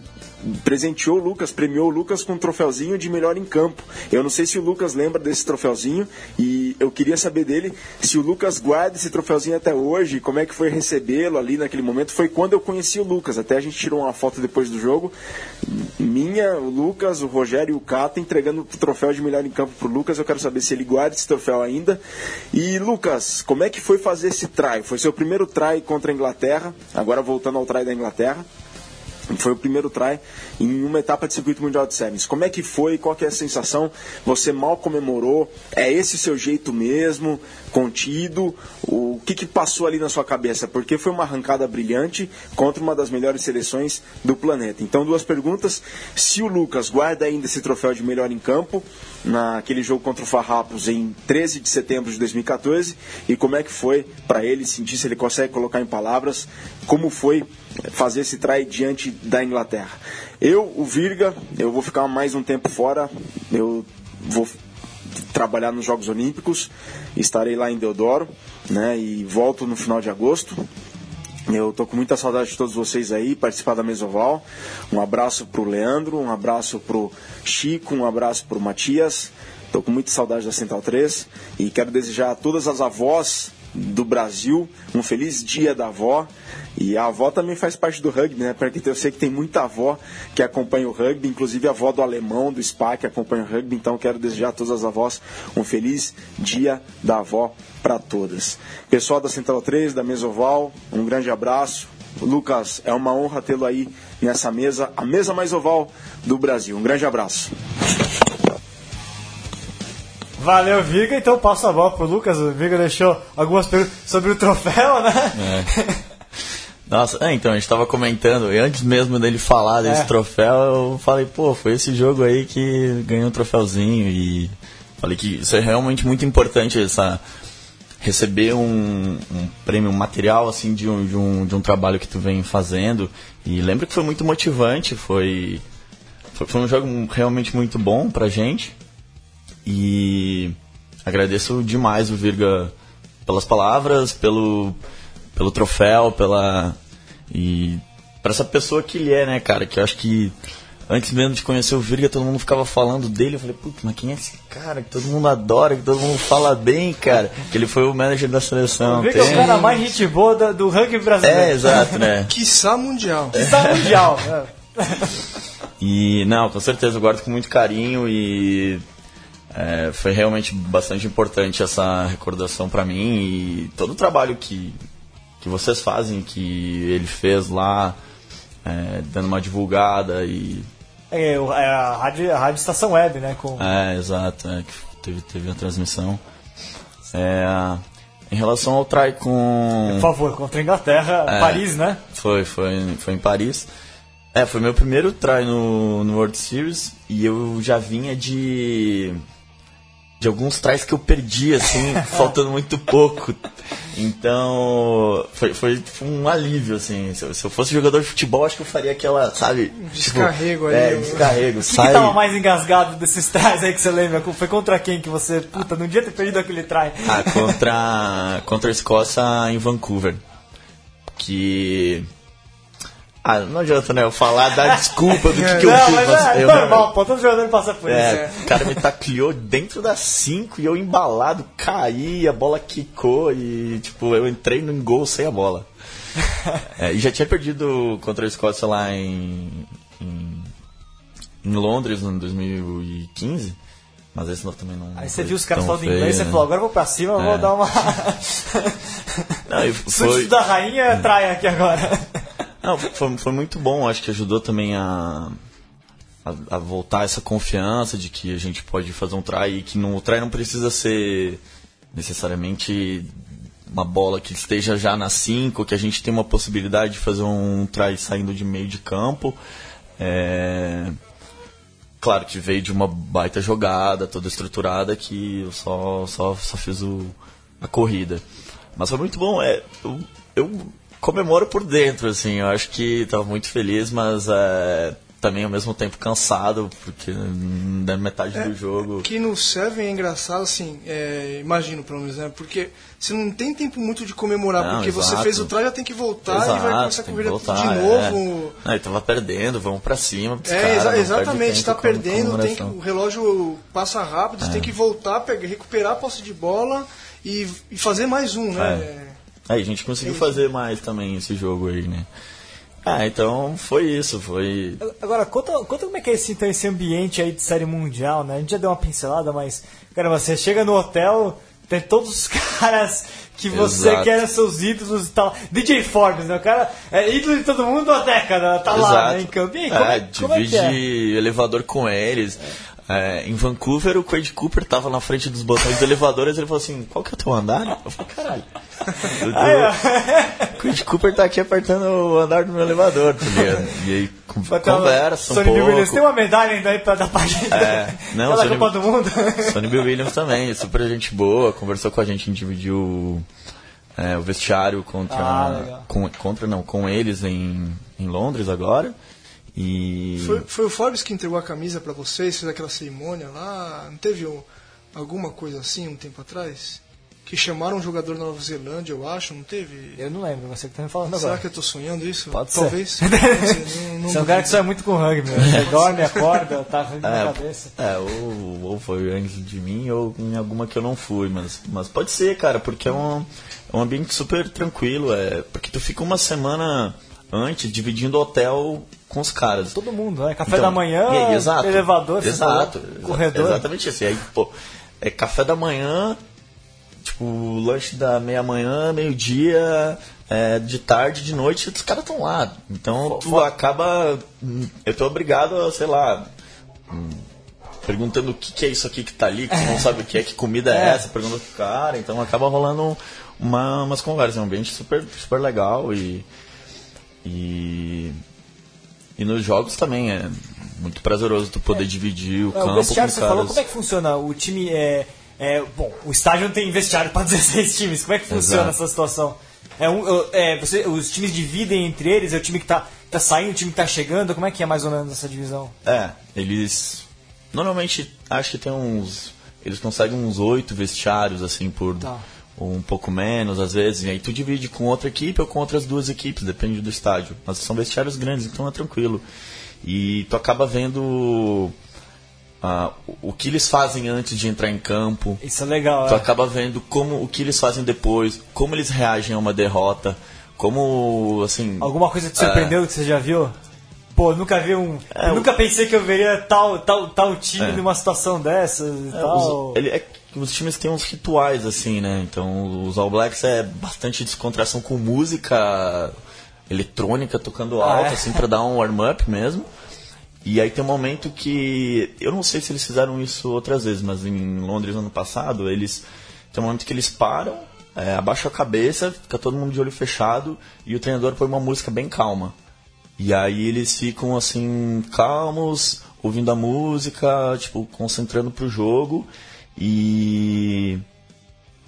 [0.64, 3.84] presenteou o Lucas, premiou o Lucas com um troféuzinho de melhor em campo.
[4.12, 8.18] Eu não sei se o Lucas lembra desse troféuzinho e eu queria saber dele se
[8.18, 12.12] o Lucas guarda esse troféuzinho até hoje, como é que foi recebê-lo ali naquele momento.
[12.12, 15.12] Foi quando eu conheci o Lucas, até a gente tirou uma foto depois do jogo.
[16.00, 19.74] Minha, o Lucas, o Rogério e o Cata entregando o troféu de melhor em campo
[19.78, 20.18] pro Lucas.
[20.18, 22.00] Eu quero saber se ele guarda esse troféu ainda.
[22.54, 24.82] E Lucas, como é que foi fazer esse try?
[24.84, 28.46] Foi seu primeiro try contra a Inglaterra, agora voltando ao try da Inglaterra.
[29.38, 30.20] Foi o primeiro try
[30.60, 32.26] em uma etapa de circuito mundial de sevens.
[32.26, 32.98] Como é que foi?
[32.98, 33.92] Qual que é a sensação?
[34.26, 35.52] Você mal comemorou?
[35.76, 37.40] É esse o seu jeito mesmo?
[37.72, 38.56] Contido?
[38.84, 40.68] O que, que passou ali na sua cabeça?
[40.68, 44.84] Porque foi uma arrancada brilhante contra uma das melhores seleções do planeta.
[44.84, 45.82] Então, duas perguntas.
[46.16, 48.84] Se o Lucas guarda ainda esse troféu de melhor em campo,
[49.24, 52.96] naquele jogo contra o Farrapos em 13 de setembro de 2014,
[53.28, 56.48] e como é que foi para ele sentir, se ele consegue colocar em palavras,
[56.88, 57.44] como foi
[57.92, 59.98] fazer esse try diante da Inglaterra.
[60.42, 63.10] Eu, o Virga, eu vou ficar mais um tempo fora,
[63.52, 63.86] eu
[64.22, 64.48] vou
[65.34, 66.70] trabalhar nos Jogos Olímpicos,
[67.16, 68.28] estarei lá em Deodoro,
[68.70, 70.56] né, e volto no final de agosto.
[71.52, 74.46] Eu tô com muita saudade de todos vocês aí, participar da Mesoval.
[74.94, 77.12] Um abraço pro Leandro, um abraço pro
[77.44, 79.32] Chico, um abraço pro Matias.
[79.72, 81.28] Tô com muita saudade da Central 3
[81.58, 84.68] e quero desejar a todas as avós do Brasil.
[84.94, 86.28] Um feliz dia da avó.
[86.78, 88.54] E a avó também faz parte do rugby, né?
[88.54, 89.98] Porque eu sei que tem muita avó
[90.34, 93.76] que acompanha o rugby, inclusive a avó do alemão, do SPA, que acompanha o rugby.
[93.76, 95.22] Então quero desejar a todas as avós
[95.58, 97.54] um feliz dia da avó
[97.84, 98.58] para todas.
[98.90, 101.88] Pessoal da Central 3, da Mesoval, um grande abraço.
[102.22, 103.88] Lucas, é uma honra tê-lo aí
[104.22, 105.92] nessa mesa, a mesa mais oval
[106.26, 106.76] do Brasil.
[106.76, 107.52] Um grande abraço.
[110.40, 111.18] Valeu, Viga.
[111.18, 112.38] Então passo a bola pro Lucas.
[112.38, 115.14] O Viga deixou algumas perguntas sobre o troféu, né?
[115.38, 116.10] É.
[116.90, 120.06] Nossa, é, então, a gente estava comentando, e antes mesmo dele falar desse é.
[120.06, 124.50] troféu, eu falei, pô, foi esse jogo aí que ganhou um troféuzinho e
[124.98, 127.22] falei que isso é realmente muito importante, essa
[128.00, 132.08] receber um, um prêmio um material assim de um, de um, de um trabalho que
[132.08, 133.12] tu vem fazendo
[133.46, 135.62] e lembro que foi muito motivante, foi,
[136.34, 138.74] foi, foi um jogo realmente muito bom pra gente
[139.66, 140.52] e
[141.06, 142.72] agradeço demais o Virga
[143.26, 144.74] pelas palavras, pelo,
[145.36, 146.76] pelo troféu, pela.
[147.34, 147.78] E
[148.24, 149.66] para essa pessoa que ele é, né, cara?
[149.66, 150.32] Que eu acho que
[150.90, 153.36] antes mesmo de conhecer o Virga, todo mundo ficava falando dele.
[153.36, 156.18] Eu falei, putz, mas quem é esse cara que todo mundo adora, que todo mundo
[156.18, 157.32] fala bem, cara?
[157.52, 159.00] Que ele foi o manager da seleção.
[159.00, 161.40] O Virga é o cara mais gente boa do, do rugby brasileiro.
[161.40, 162.26] É, exato, né?
[162.30, 163.30] Quiçá mundial.
[163.30, 164.18] Quiçá mundial.
[164.28, 164.60] É.
[165.82, 168.80] E, não, com certeza, eu guardo com muito carinho e
[169.56, 174.74] é, foi realmente bastante importante essa recordação para mim e todo o trabalho que,
[175.42, 177.96] que vocês fazem, que ele fez lá,
[178.66, 180.64] é, dando uma divulgada e.
[181.12, 183.36] É, é a, rádio, a rádio Estação Web, né?
[183.42, 183.62] Com...
[183.62, 186.20] É, exato, é, que teve, teve a transmissão.
[187.12, 187.46] É,
[188.32, 189.90] em relação ao try com.
[189.94, 191.98] Por favor, contra a Inglaterra, é, Paris, né?
[192.14, 193.68] Foi, foi, foi em Paris.
[194.36, 199.16] É, foi meu primeiro try no, no World Series e eu já vinha de
[200.20, 203.34] de alguns trás que eu perdi, assim, faltando muito pouco.
[203.98, 207.14] Então, foi, foi, foi um alívio, assim.
[207.14, 209.72] Se eu, se eu, fosse jogador de futebol, acho que eu faria aquela, sabe?
[209.94, 210.76] Descarrego tipo, ali.
[210.76, 211.60] É, descarrego.
[211.60, 214.22] O que, que tava mais engasgado desses trás aí que você lembra?
[214.22, 216.92] Foi contra quem que você, puta, não devia ter perdido aquele try?
[217.08, 220.16] Ah, contra, contra a Escócia em Vancouver.
[221.18, 222.06] Que
[223.24, 224.02] Ah, não adianta, né?
[224.04, 225.96] Eu falar, dar desculpa do que, que eu não, fiz.
[225.96, 228.00] mas mas é eu- normal, pô, todo jogador passa por isso.
[228.00, 233.32] É, o cara me tacleou dentro das 5 e eu embalado, caí, a bola quicou
[233.34, 235.68] e, tipo, eu entrei no gol sem a bola.
[236.80, 239.68] É, e já tinha perdido contra a Escócia lá em,
[240.02, 240.44] em,
[241.46, 243.54] em Londres, no 2015,
[244.16, 244.92] mas esse não, também não.
[244.96, 246.32] Aí você viu os caras falando inglês, feio, você né?
[246.32, 247.38] falou, agora eu vou pra cima, eu vou É.
[247.38, 247.68] dar uma.
[249.50, 251.80] Não, e foi, da rainha, trai aqui agora.
[252.62, 255.32] Não, foi, foi muito bom, acho que ajudou também a,
[256.26, 259.78] a, a voltar essa confiança de que a gente pode fazer um try e que
[259.78, 261.40] não, o try não precisa ser
[261.94, 263.06] necessariamente
[263.72, 267.24] uma bola que esteja já na 5, que a gente tem uma possibilidade de fazer
[267.24, 269.34] um try saindo de meio de campo.
[270.00, 270.92] É,
[272.00, 276.82] Claro que veio de uma baita jogada, toda estruturada, que eu só, só, só fiz
[276.82, 277.06] o,
[277.60, 278.22] a corrida.
[278.78, 279.42] Mas foi muito bom.
[279.42, 280.00] É, eu,
[280.34, 282.36] eu comemoro por dentro, assim.
[282.40, 287.98] Eu acho que estava muito feliz, mas é, também ao mesmo tempo cansado, porque na
[287.98, 289.02] metade do jogo.
[289.02, 292.32] Que no Seven é engraçado, assim, é, imagino pelo menos, né?
[292.36, 295.24] Porque você não tem tempo muito de comemorar, Não, porque você exato.
[295.24, 297.82] fez o try, já tem que voltar e vai começar a correr voltar, de é.
[297.82, 298.54] novo.
[298.64, 300.40] Não, ele tava perdendo, vamos pra cima.
[300.46, 304.46] É, caras, exa- não exatamente, tempo está perdendo, tem que, o relógio passa rápido, É.
[304.48, 306.86] você tem que voltar, pegar, recuperar a posse de bola
[307.26, 309.08] e, e fazer mais um, né?
[309.50, 309.54] É.
[309.54, 312.06] Aí a gente conseguiu fazer mais também esse jogo aí, né?
[312.86, 314.78] Ah, então foi isso, foi.
[315.02, 318.24] Agora, conta, conta como é que é esse, então, esse ambiente aí de série mundial,
[318.24, 318.36] né?
[318.36, 322.28] A gente já deu uma pincelada, mas, caramba, você chega no hotel, tem todos os
[322.60, 323.06] caras
[323.38, 324.04] que você Exato.
[324.04, 325.36] que eram seus ídolos e tal.
[325.52, 326.36] DJ Forbes, né?
[326.36, 329.56] O cara é ídolo de todo mundo há década, tá lá, né, em campo.
[329.56, 330.44] E aí, como, é, é, como é é?
[330.44, 332.40] divide elevador com eles.
[332.92, 336.42] É, em Vancouver, o Quade Cooper tava na frente dos botões do elevador e ele
[336.48, 337.80] falou assim: Qual que é o teu andar?
[337.86, 338.44] Eu falei: Caralho.
[340.56, 343.68] O Quade Cooper tá aqui apertando o andar do meu elevador, tá ligado?
[343.86, 345.94] E aí ter uma- conversa um Sonny Bill Williams, pouco.
[345.94, 347.54] tem uma medalha ainda aí pra dar pra gente.
[347.54, 349.10] É, não, Sonny- Copa do Mundo.
[349.54, 353.22] Sonny Bill Williams também, super gente boa, conversou com a gente, a gente dividiu
[353.98, 358.94] é, o vestiário contra, Ah, com, contra não, com eles em, em Londres agora.
[359.62, 363.90] E Foi, foi o Forbes que entregou a camisa pra vocês, fez aquela cerimônia lá.
[363.92, 364.42] Não teve um-
[364.96, 366.82] alguma coisa assim um tempo atrás?
[367.26, 369.94] Que chamaram um jogador da Nova Zelândia, eu acho, não teve?
[370.00, 371.42] Eu não lembro, você que tá me falando Será agora.
[371.42, 372.30] que eu tô sonhando isso?
[372.32, 372.62] Pode ser.
[372.62, 372.90] Talvez.
[372.98, 375.40] Ser, não- não Você é um cara que sonha muito com rugby, meu.
[375.40, 377.72] Você dorme, acorda, tá rugby na É, cabeça.
[377.78, 381.62] é ou, ou foi antes de mim ou em alguma que eu não fui, mas,
[381.68, 383.24] mas pode ser, cara, porque é um,
[383.74, 386.96] é um ambiente super tranquilo, é, porque tu fica uma semana
[387.32, 389.74] antes dividindo hotel com os caras.
[389.74, 390.34] Todo mundo, né?
[390.36, 393.46] Café Então, da manhã, aí, exato, elevador, você exato, falou, exa- corredor.
[393.48, 394.04] Exatamente isso.
[394.04, 394.50] E aí, pô,
[395.02, 396.16] é café da manhã,
[397.04, 399.98] tipo, lanche da meia-manhã, meio-dia,
[400.30, 402.54] é, de tarde, de noite, os caras estão lá.
[402.70, 404.20] Então tu acaba.
[404.44, 406.26] hum, Eu tô obrigado a, sei lá.
[406.94, 407.10] hum,
[407.88, 410.06] Perguntando o que, que é isso aqui que tá ali, que tu não sabe o
[410.06, 410.96] que é, que comida é, É.
[410.96, 412.96] essa, pergunta pro cara, então acaba rolando
[413.40, 416.24] uma, umas conversas, é um ambiente super, super legal e.
[417.26, 418.12] E.
[419.20, 420.28] E nos jogos também é
[420.80, 423.36] muito prazeroso tu poder dividir o É, campo o vestiário, você caras.
[423.36, 424.16] falou, como é que funciona?
[424.16, 425.06] O time é,
[425.38, 425.62] é.
[425.76, 428.02] Bom, o estádio não tem vestiário para 16 times.
[428.04, 428.70] Como é que funciona Exato.
[428.70, 429.38] essa situação?
[429.78, 432.34] É um, é, você, os times dividem entre eles?
[432.34, 434.34] É o time que tá, tá saindo, o time que tá chegando?
[434.34, 435.70] Como é que é mais ou menos essa divisão?
[435.86, 437.04] É, eles.
[437.54, 439.34] Normalmente acho que tem uns.
[439.66, 441.96] Eles conseguem uns oito vestiários, assim, por.
[441.98, 442.18] Tá.
[442.60, 444.04] Ou um pouco menos, às vezes.
[444.04, 447.36] E aí tu divide com outra equipe ou com outras duas equipes, depende do estádio.
[447.46, 449.22] Mas são vestiários grandes, então é tranquilo.
[449.84, 451.72] E tu acaba vendo.
[452.62, 452.92] ah,
[453.22, 455.40] o- que eles fazem antes de entrar em campo.
[455.42, 456.18] Isso é legal, Tu é.
[456.18, 460.18] acaba vendo como o que eles fazem depois, como eles reagem a uma derrota,
[460.58, 461.78] como assim.
[461.80, 463.50] Alguma coisa te surpreendeu que você já viu?
[464.14, 464.98] Pô, nunca vi um.
[465.16, 467.72] É, nunca pensei que eu veria tal, tal, tal time É.
[467.72, 469.70] numa situação dessa É, tal.
[469.72, 472.22] os, ele- é os times têm uns rituais, assim, né?
[472.30, 476.12] Então, os All Blacks é bastante descontração com música
[476.70, 478.14] eletrônica tocando Ah, alto, é?
[478.14, 479.66] assim, pra dar um warm-up mesmo.
[480.46, 482.16] E aí tem um momento que.
[482.20, 486.06] Eu não sei se eles fizeram isso outras vezes, mas em Londres ano passado, eles.
[486.54, 487.60] Tem um momento que eles param,
[487.96, 491.60] é, abaixam a cabeça, fica todo mundo de olho fechado e o treinador põe uma
[491.60, 492.54] música bem calma.
[493.20, 499.28] E aí eles ficam assim, calmos, ouvindo a música, tipo, concentrando pro jogo.
[499.78, 501.00] E.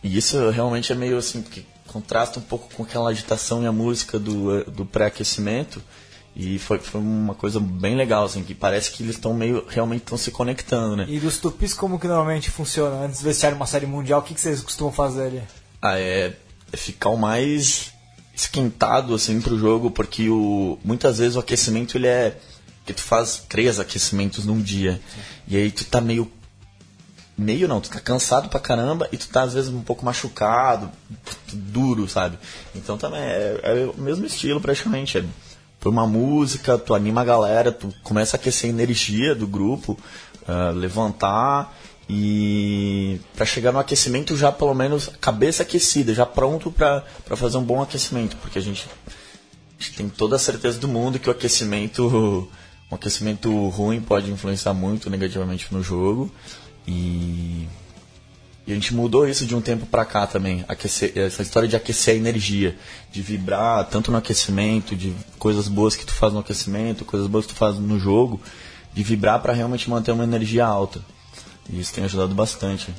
[0.04, 3.72] E isso realmente é meio assim, porque contrasta um pouco com aquela agitação e a
[3.72, 5.82] música do, do pré-aquecimento.
[6.36, 9.66] E foi, foi uma coisa bem legal, assim, que parece que eles estão meio.
[9.68, 11.06] realmente estão se conectando, né?
[11.10, 13.06] E dos tupis, como que normalmente funciona?
[13.06, 15.44] Antes de vestiário uma série mundial, o que, que vocês costumam fazer ali?
[15.82, 16.34] Ah, é,
[16.72, 17.92] é ficar o mais
[18.34, 22.38] esquentado assim pro jogo, porque o, muitas vezes o aquecimento ele é
[22.86, 25.02] que tu faz três aquecimentos num dia.
[25.48, 26.32] E aí tu tá meio
[27.42, 30.90] meio não, tu tá cansado pra caramba e tu tá às vezes um pouco machucado,
[31.52, 32.38] duro, sabe?
[32.76, 35.26] Então também é, é o mesmo estilo praticamente, é
[35.80, 39.98] por uma música, tu anima a galera, tu começa a aquecer a energia do grupo,
[40.44, 41.76] uh, levantar
[42.08, 47.04] e para chegar no aquecimento já pelo menos cabeça aquecida, já pronto para
[47.36, 51.18] fazer um bom aquecimento, porque a gente, a gente tem toda a certeza do mundo
[51.18, 52.48] que o aquecimento
[52.92, 56.32] um aquecimento ruim pode influenciar muito negativamente no jogo
[56.92, 57.68] e,
[58.68, 61.76] e a gente mudou isso de um tempo para cá também, aquecer, essa história de
[61.76, 62.78] aquecer a energia,
[63.12, 67.46] de vibrar tanto no aquecimento, de coisas boas que tu faz no aquecimento, coisas boas
[67.46, 68.42] que tu faz no jogo,
[68.94, 71.02] de vibrar para realmente manter uma energia alta.
[71.70, 72.94] E isso tem ajudado bastante.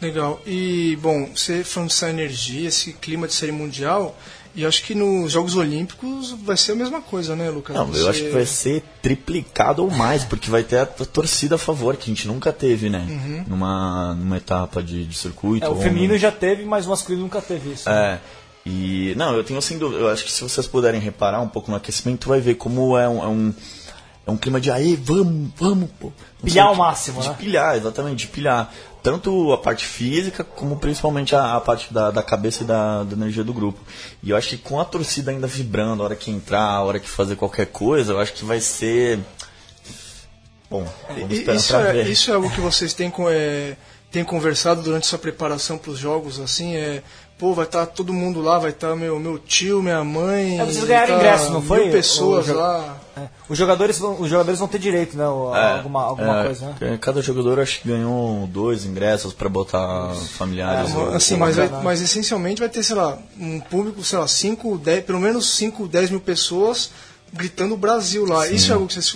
[0.00, 0.40] Legal.
[0.46, 4.18] E, bom, você falando dessa energia, esse clima de série mundial,
[4.56, 7.76] e acho que nos Jogos Olímpicos vai ser a mesma coisa, né, Lucas?
[7.76, 8.02] Não, Você...
[8.02, 11.96] eu acho que vai ser triplicado ou mais, porque vai ter a torcida a favor,
[11.96, 13.06] que a gente nunca teve, né?
[13.08, 13.44] Uhum.
[13.48, 15.64] Numa, numa etapa de, de circuito.
[15.66, 17.88] É, o feminino no- já teve, mas o masculino nunca teve isso.
[17.88, 18.14] né?
[18.14, 18.20] É.
[18.68, 20.00] E, não, eu tenho sem dúvida.
[20.00, 22.98] Eu acho que se vocês puderem reparar um pouco no aquecimento, tu vai ver como
[22.98, 23.22] é um.
[23.22, 23.54] É um,
[24.26, 26.06] é um clima de aí, vamos, vamos, pô.
[26.42, 27.36] Não Pilhar de- máximo, de né?
[27.38, 28.72] pilhar, exatamente, de pilhar.
[29.06, 33.12] Tanto a parte física, como principalmente a, a parte da, da cabeça e da, da
[33.14, 33.78] energia do grupo.
[34.20, 36.98] E eu acho que com a torcida ainda vibrando, a hora que entrar, a hora
[36.98, 39.20] que fazer qualquer coisa, eu acho que vai ser.
[40.68, 42.08] Bom, vamos esperar Isso pra é, ver.
[42.10, 43.76] isso é algo que vocês têm, com- é,
[44.10, 47.02] têm conversado durante sua preparação para os jogos, assim, é...
[47.38, 50.58] Pô, vai estar todo mundo lá, vai estar meu, meu tio, minha mãe...
[50.58, 51.82] É, vocês vai ganharam tá ingresso, não foi?
[51.82, 52.96] Mil pessoas O lá...
[53.14, 53.28] É.
[53.46, 55.28] Os, jogadores vão, os jogadores vão ter direito, né?
[55.28, 56.98] o- É, alguma alguma é, coisa, né?
[56.98, 60.94] Cada jogador acho que ganhou dois ingressos pra botar familiares.
[60.94, 61.84] É, ou- Assim, mas, vai- bacana.
[61.84, 65.86] mas essencialmente vai ter, sei lá, um público, sei lá, 5, 10, pelo menos 5,
[65.86, 66.90] 10 mil pessoas
[67.34, 68.46] gritando Brasil lá.
[68.48, 69.14] Isso é algo que vocês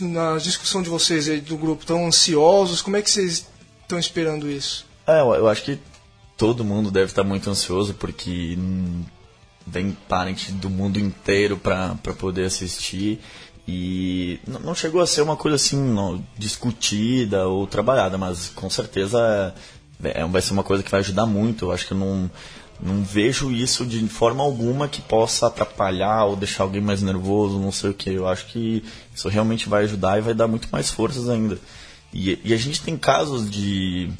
[0.00, 2.82] na discussão de vocês aí do grupo, estão ansiosos?
[2.82, 3.46] Como é que vocês
[3.82, 4.86] estão esperando isso?
[5.06, 5.78] É, eu, acho que
[6.36, 8.56] todo mundo deve estar muito ansioso porque
[9.66, 13.20] vem parente do mundo inteiro pra poder assistir
[13.66, 19.54] e não chegou a ser uma coisa assim não, discutida ou trabalhada, mas com certeza
[20.02, 21.66] é, é- vai ser uma coisa que vai ajudar muito.
[21.66, 22.30] Eu acho que não
[22.82, 27.70] não vejo isso de forma alguma que possa atrapalhar ou deixar alguém mais nervoso, não
[27.72, 28.10] sei o que.
[28.10, 31.58] Eu acho que isso realmente vai ajudar e vai dar muito mais forças ainda.
[32.12, 34.10] E, e a gente tem casos de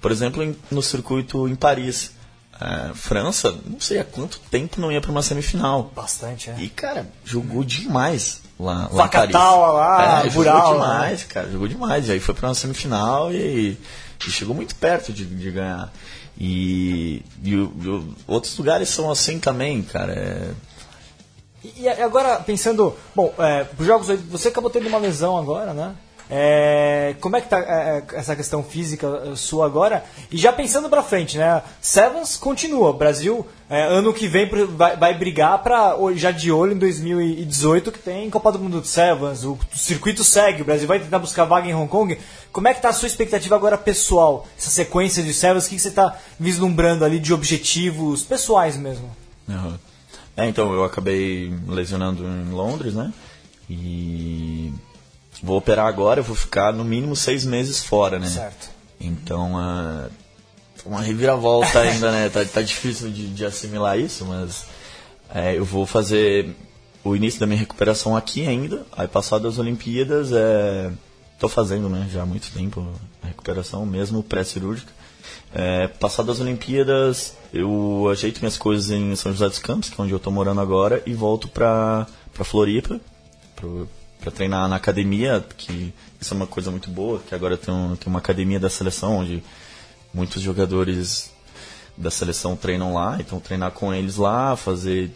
[0.00, 2.12] por exemplo, em- no circuito em Paris.
[2.60, 5.90] É, França, não sei há quanto tempo não ia para uma semifinal.
[5.96, 6.56] Bastante, é.
[6.58, 9.32] E, cara, jogou demais lá, lá Paris.
[9.72, 12.06] lá, é, jogou demais, cara, jogou demais.
[12.08, 13.78] E aí foi para uma semifinal e,
[14.26, 15.90] e chegou muito perto de, de ganhar.
[16.38, 20.12] E, e e outros lugares são assim também, cara.
[20.12, 20.50] É,
[21.76, 25.94] E agora, pensando, bom, é, os jogos, você acabou tendo uma lesão agora, né?
[26.30, 30.04] É, como é que tá é, é, essa questão física é, sua agora?
[30.30, 31.62] E já pensando pra frente, né?
[31.80, 32.92] Sevens continua.
[32.94, 37.92] Brasil, é, ano que vem, vai, vai brigar pra, o- já de olho em 2018,
[37.92, 39.44] que tem Copa do Mundo de Sevens.
[39.44, 42.18] O circuito segue, o Brasil vai tentar buscar vaga em Hong Kong.
[42.52, 44.46] Como é que tá a sua expectativa agora pessoal?
[44.58, 49.10] Essa sequência de Sevens, o que, que você tá vislumbrando ali de objetivos pessoais mesmo?
[50.36, 53.12] É, então, eu acabei lesionando em Londres, né?
[53.68, 54.72] E
[55.42, 58.28] vou operar agora, eu vou ficar no mínimo seis meses fora, né?
[58.28, 58.70] Certo.
[59.00, 60.08] Então, ah,
[60.84, 62.28] uma reviravolta ainda, né?
[62.28, 64.66] Tá, tá difícil de, de assimilar isso, mas
[65.34, 66.54] é, eu vou fazer
[67.02, 68.86] o início da minha recuperação aqui ainda.
[68.96, 70.90] Aí, passado as Olimpíadas, é,
[71.38, 72.08] tô fazendo, né?
[72.12, 72.86] Já há muito tempo
[73.22, 74.92] a recuperação, mesmo pré-cirúrgica.
[75.54, 80.04] É, passado as Olimpíadas, eu ajeito minhas coisas em São José dos Campos, que é
[80.04, 83.00] onde eu tô morando agora, e volto pra, pra Floripa,
[83.54, 83.88] pro,
[84.24, 87.94] pra treinar na academia, que isso é uma coisa muito boa, que agora tem, um,
[87.94, 89.42] tem uma academia da seleção, onde
[90.12, 91.30] muitos jogadores
[91.96, 95.10] da seleção treinam lá, então treinar com eles lá, fazer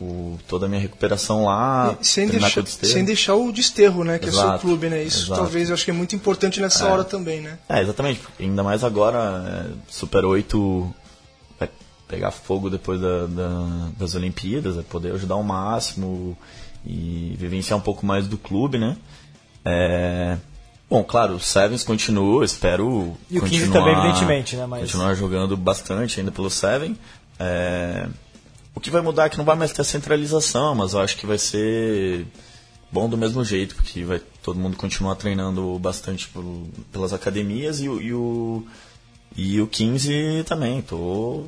[0.00, 2.92] o, toda a minha recuperação lá, E sem, deixar, com o desterro.
[2.92, 4.18] sem deixar o desterro, né?
[4.18, 5.02] Que é o seu Exato, clube, né?
[5.02, 5.40] Isso exato.
[5.40, 7.58] talvez eu acho que é muito importante nessa hora também, né?
[7.68, 8.20] É, exatamente.
[8.38, 10.94] Ainda mais agora, é, Super 8
[11.58, 11.68] vai
[12.08, 16.36] pegar fogo depois da- da- das Olimpíadas, é poder ajudar ao máximo
[16.84, 18.96] e vivenciar um pouco mais do clube, né?
[19.64, 20.36] É,
[20.88, 25.14] bom, claro, o Sevens continua, espero E o 15 continuar, também, evidentemente, né, mas- Continuar
[25.14, 26.96] jogando bastante ainda pelo Seven.
[27.38, 28.06] É,
[28.74, 31.26] o que vai mudar é que não vai mais ter centralização, mas eu acho que
[31.26, 32.26] vai ser
[32.92, 36.28] bom do mesmo jeito, porque vai todo mundo continuar treinando bastante
[36.90, 38.66] pelas academias e, o- e o
[39.36, 40.82] e o 15 também.
[40.82, 41.44] Tô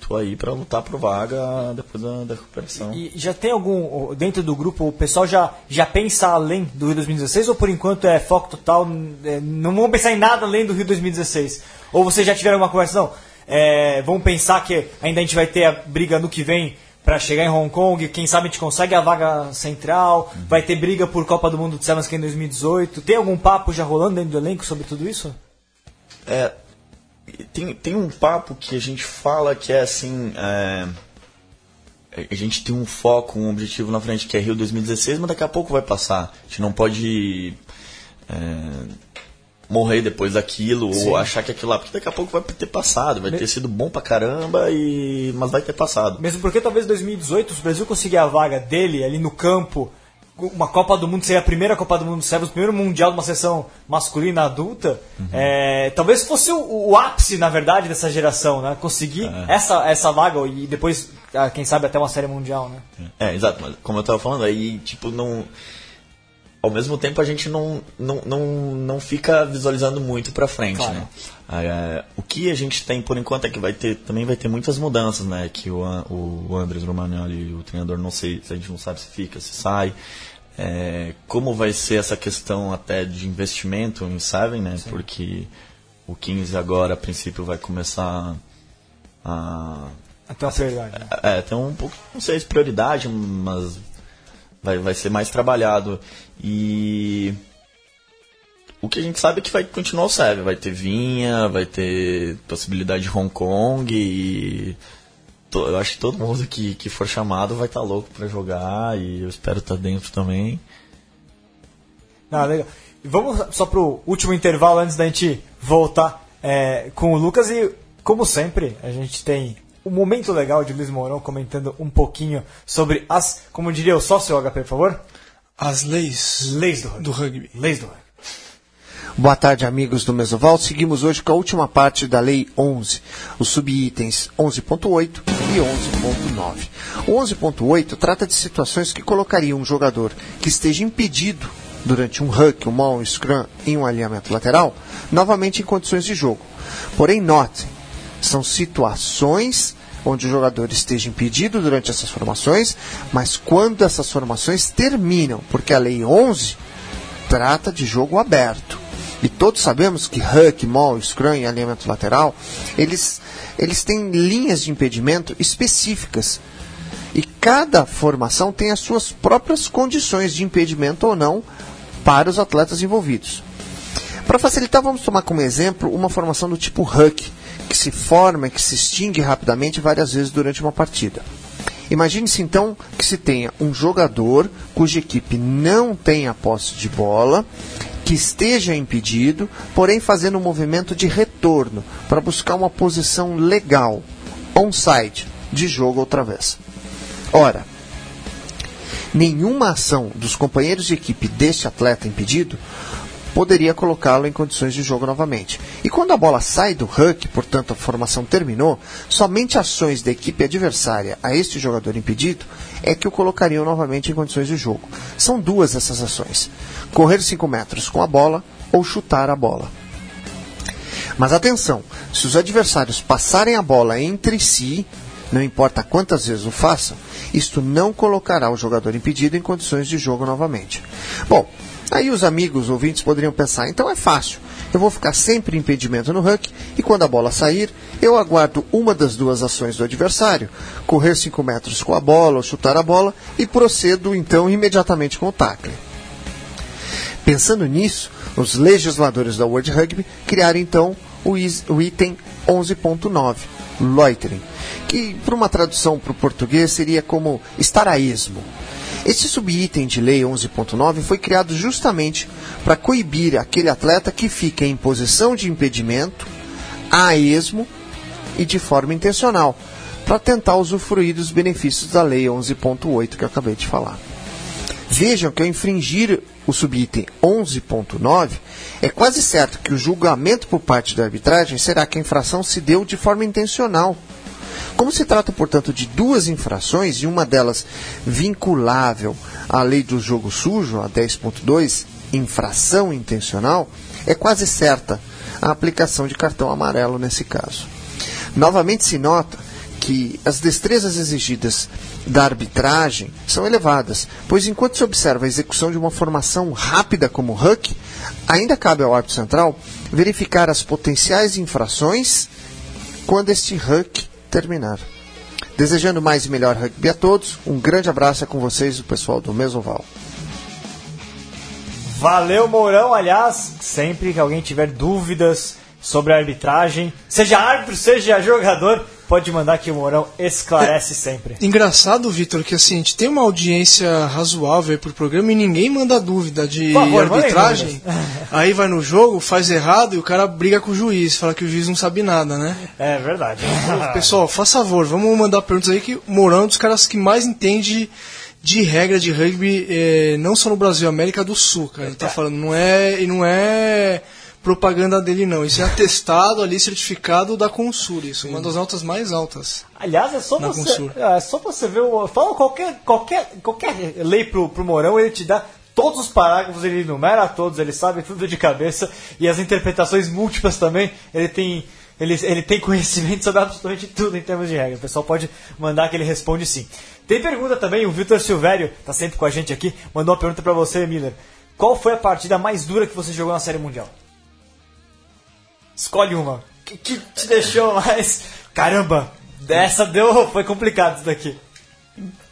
[0.00, 1.38] tô aí para lutar por vaga
[1.74, 2.92] depois da, da recuperação.
[2.92, 6.94] E já tem algum, dentro do grupo, o pessoal já, já pensa além do Rio
[6.96, 8.86] 2016 ou por enquanto é foco total,
[9.24, 11.62] é, não vão pensar em nada além do Rio 2016?
[11.92, 13.12] Ou vocês já tiveram uma conversa, não,
[13.46, 17.18] é, vamos pensar que ainda a gente vai ter a briga no que vem para
[17.18, 20.44] chegar em Hong Kong, quem sabe a gente consegue a vaga central, uhum.
[20.48, 23.02] vai ter briga por Copa do Mundo de Sevens que é em 2018.
[23.02, 25.34] Tem algum papo já rolando dentro do elenco sobre tudo isso?
[26.26, 26.52] É,
[27.52, 30.32] tem, tem um papo que a gente fala que é assim.
[30.36, 30.88] É,
[32.30, 35.42] a gente tem um foco, um objetivo na frente que é Rio 2016, mas daqui
[35.42, 36.32] a pouco vai passar.
[36.44, 37.54] A gente não pode
[38.28, 38.34] é,
[39.68, 41.08] morrer depois daquilo Sim.
[41.08, 43.38] ou achar que aquilo lá, porque daqui a pouco vai ter passado, vai Me...
[43.38, 46.20] ter sido bom pra caramba, e mas vai ter passado.
[46.20, 49.90] Mesmo porque talvez 2018 o Brasil conseguir a vaga dele ali no campo
[50.36, 53.10] uma Copa do Mundo seria a primeira Copa do Mundo do Sevens, o primeiro Mundial
[53.10, 55.28] de uma sessão masculina adulta, uhum.
[55.32, 58.76] é, talvez fosse o, o, ápice, na verdade, dessa geração, né?
[58.80, 59.54] Conseguir é.
[59.54, 63.08] essa, essa vaga e depois, ah, quem sabe, até uma série mundial, né?
[63.18, 65.44] É, exato, mas como eu estava falando, aí, tipo, não...
[66.60, 68.40] Ao mesmo tempo, a gente não, não, não,
[68.74, 70.94] não fica visualizando muito para frente, claro.
[70.94, 71.08] né?
[71.48, 74.48] É, o que a gente tem por enquanto é que vai ter também vai ter
[74.48, 75.48] muitas mudanças, né?
[75.52, 75.82] Que o,
[76.48, 79.92] o Andres Romagnoli, o treinador, não sei, a gente não sabe se fica, se sai.
[80.56, 84.76] É, como vai ser essa questão até de investimento em Seven, né?
[84.76, 84.90] Sim.
[84.90, 85.46] Porque
[86.06, 88.36] o 15 agora, a princípio, vai começar
[89.24, 89.88] a.
[90.28, 90.98] Até uma prioridade.
[90.98, 91.06] Né?
[91.22, 93.78] É, tem um pouco, não sei se prioridade, mas
[94.62, 96.00] vai, vai ser mais trabalhado.
[96.42, 97.34] E
[98.84, 100.44] o que a gente sabe é que vai continuar o Sérvia.
[100.44, 104.76] Vai ter Vinha, vai ter possibilidade de Hong Kong e
[105.50, 108.26] to, eu acho que todo mundo que, que for chamado vai estar tá louco para
[108.28, 110.60] jogar e eu espero estar tá dentro também.
[112.30, 112.66] Ah, legal.
[113.02, 117.70] Vamos só pro último intervalo antes da gente voltar é, com o Lucas e,
[118.02, 123.04] como sempre, a gente tem um momento legal de Luiz Mourão comentando um pouquinho sobre
[123.08, 125.00] as, como diria o sócio HP, por favor?
[125.56, 127.50] As leis, leis do, do rugby.
[127.54, 128.03] Leis do rugby.
[129.16, 130.58] Boa tarde, amigos do Mesoval.
[130.58, 133.00] Seguimos hoje com a última parte da Lei 11,
[133.38, 135.22] os subitens 11.8
[135.54, 136.68] e 11.9.
[137.06, 140.10] O 11.8 trata de situações que colocariam um jogador
[140.40, 141.48] que esteja impedido
[141.84, 144.74] durante um huck, um maul, um scrum em um alinhamento lateral,
[145.12, 146.40] novamente em condições de jogo.
[146.96, 147.68] Porém, notem,
[148.20, 152.76] são situações onde o jogador esteja impedido durante essas formações,
[153.12, 156.56] mas quando essas formações terminam, porque a Lei 11
[157.28, 158.83] trata de jogo aberto.
[159.24, 162.34] E todos sabemos que Huck, Maul, Scrum e alinhamento lateral,
[162.76, 163.22] eles,
[163.58, 166.38] eles têm linhas de impedimento específicas.
[167.14, 171.42] E cada formação tem as suas próprias condições de impedimento ou não
[172.04, 173.42] para os atletas envolvidos.
[174.26, 177.32] Para facilitar, vamos tomar como exemplo uma formação do tipo Huck,
[177.66, 181.22] que se forma e que se extingue rapidamente várias vezes durante uma partida.
[181.90, 187.44] Imagine-se então que se tenha um jogador cuja equipe não tem a posse de bola
[188.04, 194.02] que esteja impedido, porém fazendo um movimento de retorno para buscar uma posição legal,
[194.54, 196.58] onside, de jogo outra vez.
[197.32, 197.64] Ora,
[199.12, 202.58] nenhuma ação dos companheiros de equipe deste atleta impedido
[203.34, 205.60] poderia colocá-lo em condições de jogo novamente.
[205.82, 208.78] E quando a bola sai do huck, portanto a formação terminou,
[209.08, 212.46] somente ações da equipe adversária a este jogador impedido
[212.84, 214.88] é que o colocariam novamente em condições de jogo.
[215.16, 216.50] São duas essas ações:
[216.92, 219.70] correr 5 metros com a bola ou chutar a bola.
[221.16, 221.82] Mas atenção,
[222.12, 224.84] se os adversários passarem a bola entre si,
[225.32, 226.96] não importa quantas vezes o façam,
[227.32, 230.82] isto não colocará o jogador impedido em condições de jogo novamente.
[231.28, 231.48] Bom,
[231.90, 234.40] Aí os amigos ouvintes poderiam pensar: então é fácil,
[234.74, 237.70] eu vou ficar sempre em impedimento no huck e quando a bola sair,
[238.02, 240.48] eu aguardo uma das duas ações do adversário,
[240.86, 245.28] correr 5 metros com a bola ou chutar a bola e procedo então imediatamente com
[245.28, 245.72] o tackle.
[247.24, 252.16] Pensando nisso, os legisladores da World Rugby criaram então o, item
[252.46, 253.36] 11.9,
[253.80, 254.42] loitering,
[254.86, 258.42] que por uma tradução para o português seria como estar a esmo.
[259.04, 262.26] Esse subitem de lei 11.9 foi criado justamente
[262.64, 266.26] para coibir aquele atleta que fica em posição de impedimento,
[266.90, 267.66] a esmo
[268.38, 269.58] e de forma intencional,
[270.06, 273.98] para tentar usufruir dos benefícios da lei 11.8 que eu acabei de falar.
[274.88, 278.30] Vejam que ao infringir o subitem 11.9,
[278.80, 282.60] é quase certo que o julgamento por parte da arbitragem será que a infração se
[282.60, 283.96] deu de forma intencional
[284.76, 287.64] como se trata, portanto, de duas infrações e uma delas
[288.06, 289.16] vinculável
[289.48, 293.68] à lei do jogo sujo, a 10.2, infração intencional,
[294.06, 295.00] é quase certa
[295.40, 297.66] a aplicação de cartão amarelo nesse caso.
[298.36, 299.38] Novamente se nota
[299.80, 301.68] que as destrezas exigidas
[302.06, 307.32] da arbitragem são elevadas, pois enquanto se observa a execução de uma formação rápida como
[307.32, 307.76] o Huck,
[308.26, 309.58] ainda cabe ao árbitro central
[309.92, 312.28] verificar as potenciais infrações
[313.06, 314.80] quando este Huck terminar.
[315.56, 319.20] Desejando mais e melhor rugby a todos, um grande abraço é com vocês, o pessoal
[319.20, 319.84] do Mesoval.
[321.98, 322.92] Valeu, Mourão.
[322.92, 329.58] Aliás, sempre que alguém tiver dúvidas sobre a arbitragem, seja árbitro, seja jogador, pode mandar
[329.58, 331.36] que o Mourão esclarece sempre.
[331.40, 335.70] Engraçado, Vitor, que assim, a gente tem uma audiência razoável aí pro programa e ninguém
[335.70, 337.80] manda dúvida de favor, arbitragem.
[338.30, 341.44] Aí vai no jogo, faz errado e o cara briga com o juiz, fala que
[341.44, 342.56] o juiz não sabe nada, né?
[342.78, 343.42] É verdade.
[343.92, 346.96] Pessoal, faz favor, vamos mandar perguntas aí que o Mourão é um dos caras que
[346.96, 347.90] mais entende
[348.42, 351.88] de regra de rugby, eh, não só no Brasil, América do Sul, cara.
[351.88, 354.02] Ele tá falando, não é, e não é
[354.44, 359.10] propaganda dele não, isso é atestado ali, certificado da Consul, isso, uma das notas mais
[359.10, 359.64] altas.
[359.74, 362.06] Aliás, é só você, é só você ver o.
[362.06, 365.42] Fala qualquer, qualquer, qualquer lei pro, pro Mourão, ele te dá
[365.74, 370.58] todos os parágrafos, ele enumera todos, ele sabe tudo de cabeça e as interpretações múltiplas
[370.58, 371.64] também, ele tem.
[371.98, 374.76] Ele, ele tem conhecimento sobre absolutamente tudo em termos de regra.
[374.76, 376.66] O pessoal pode mandar que ele responde sim.
[377.06, 380.42] Tem pergunta também, o Vitor Silvério, tá sempre com a gente aqui, mandou uma pergunta
[380.42, 381.12] pra você, Miller.
[381.56, 383.88] Qual foi a partida mais dura que você jogou na Série Mundial?
[385.76, 386.42] Escolhe uma.
[386.64, 388.24] Que, que te deixou mais.
[388.54, 390.28] Caramba, dessa deu.
[390.28, 391.36] Foi complicado isso daqui.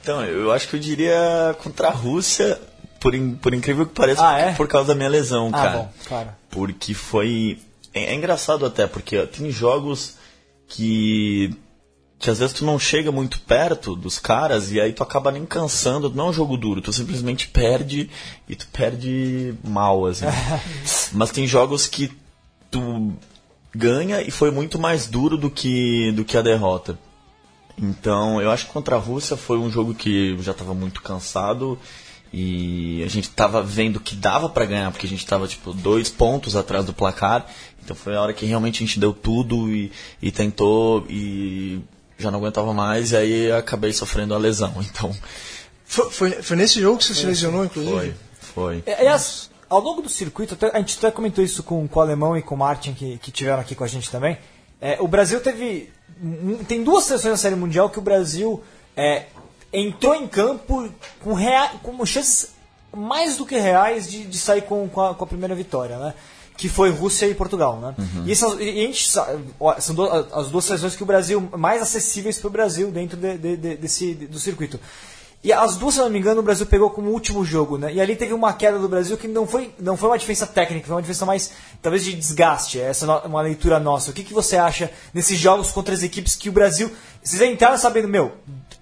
[0.01, 2.61] Então, eu acho que eu diria contra a Rússia,
[2.99, 4.53] por, in- por incrível que pareça, Ah, é?
[4.55, 5.79] por causa da minha lesão, Ah, cara.
[5.79, 6.29] bom, claro.
[6.51, 7.61] Porque foi.
[7.95, 10.17] É, é engraçado até, porque ó, tem jogos
[10.67, 11.55] que.
[12.19, 15.45] que às vezes tu não chega muito perto dos caras e aí tu acaba nem
[15.45, 16.11] cansando.
[16.11, 18.09] Não é um jogo duro, tu simplesmente perde
[18.49, 20.25] e tu perde mal, assim.
[21.13, 22.11] Mas tem jogos que
[22.71, 23.13] tu
[23.75, 26.99] ganha e foi muito mais duro do que, do que a derrota.
[27.77, 31.03] Então, eu acho que contra a Rússia foi um jogo que eu já estava muito
[31.03, 31.79] cansado
[32.33, 36.09] e a gente estava vendo que dava para ganhar, porque a gente estava tipo dois
[36.09, 37.47] pontos atrás do placar.
[37.83, 41.81] Então foi a hora que realmente a gente deu tudo e, e tentou e
[42.19, 44.75] já não aguentava mais e aí acabei sofrendo a lesão.
[44.93, 45.15] Então,
[45.85, 47.95] Foi, foi, foi nesse jogo que você se lesionou, inclusive?
[47.95, 48.83] foi, foi.
[48.87, 52.37] É, Aliás, ao longo do circuito, a gente até comentou isso com, com o Alemão
[52.37, 54.37] e com o Martin, que, que tiveram aqui com a gente também.
[54.81, 55.91] É, o Brasil teve.
[56.23, 58.63] um- Tem duas seleções na Série Mundial que o Brasil
[58.97, 59.27] é,
[59.73, 60.89] entrou em campo
[61.23, 62.51] com, rea, com chances
[62.95, 66.15] mais do que reais de, de sair com, com, a, com a primeira vitória, né?
[66.57, 67.95] Que foi Rússia e Portugal, né?
[68.27, 70.05] E, essas, e a gente são do-
[70.35, 73.77] as duas seleções que o Brasil mais acessíveis para o Brasil dentro de- de- de-
[73.77, 74.79] desse, do circuito.
[75.45, 77.93] E as duas, se não me engano, o Brasil pegou como último jogo, né?
[77.93, 80.87] E ali teve uma queda do Brasil que não foi, não foi uma diferença técnica,
[80.87, 81.51] foi uma diferença mais,
[81.83, 82.79] talvez, de desgaste.
[82.79, 84.13] Essa é uma leitura nossa.
[84.13, 86.93] O que, que você acha nesses jogos contra as equipes que o Brasil.
[87.23, 88.33] Vocês entraram sabendo, meu,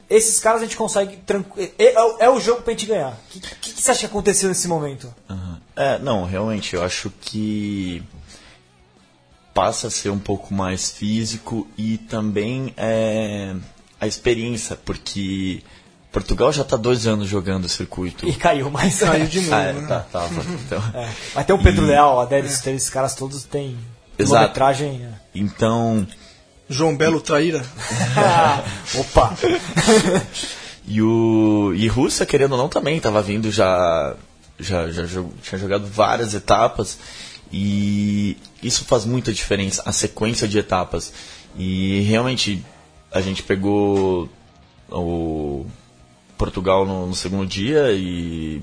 [0.09, 1.17] esses caras a gente consegue.
[1.25, 1.95] tranqu- É, é-
[2.27, 3.13] é o jogo pra gente ganhar.
[3.13, 5.15] O que, que, que você acha que aconteceu nesse momento?
[5.31, 5.61] Aham.
[5.75, 8.03] É, não, realmente, eu acho que
[9.55, 13.55] passa a ser um pouco mais físico e também é,
[13.99, 15.63] a experiência, porque
[16.13, 18.27] Portugal já está dois anos jogando o circuito.
[18.29, 18.99] E caiu, mas.
[19.01, 19.87] Caiu de novo, Ah, é, né?
[19.87, 20.43] tá, tava.
[20.67, 21.09] Então, É.
[21.35, 23.77] Mas tem o Pedro E- Leal, a Délis, esses caras todos têm
[24.19, 24.35] Exato.
[24.53, 24.99] quilometragem.
[24.99, 25.15] né?
[25.35, 26.07] então
[26.69, 27.65] João Belo traíra.
[28.99, 29.35] Opa!
[30.93, 34.17] E o e Rússia, querendo ou não, também estava vindo já,
[34.59, 36.99] já, já jo- tinha jogado várias etapas
[37.53, 41.13] e isso faz muita diferença, a sequência de etapas.
[41.57, 42.65] E realmente
[43.13, 44.29] a gente pegou
[44.91, 45.65] o
[46.41, 48.63] Portugal no, no segundo dia e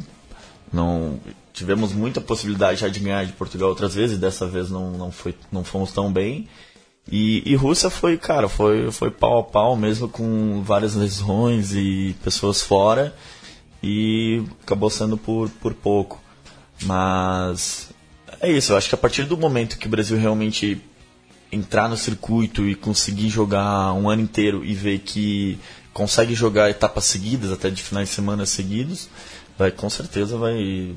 [0.73, 1.19] não
[1.53, 5.35] tivemos muita possibilidade já de ganhar de Portugal outras vezes, dessa vez não, não, foi,
[5.51, 6.47] não fomos tão bem.
[7.09, 12.15] E, e Rússia foi, cara, foi, foi pau a pau mesmo com várias lesões e
[12.23, 13.15] pessoas fora
[13.81, 16.19] e acabou sendo por, por pouco.
[16.83, 17.91] Mas
[18.41, 20.81] é isso, eu acho que a partir do momento que o Brasil realmente
[21.51, 25.59] entrar no circuito e conseguir jogar um ano inteiro e ver que
[25.97, 29.09] consegue jogar etapas seguidas, até de finais de semana seguidos,
[29.57, 30.95] vai com certeza vai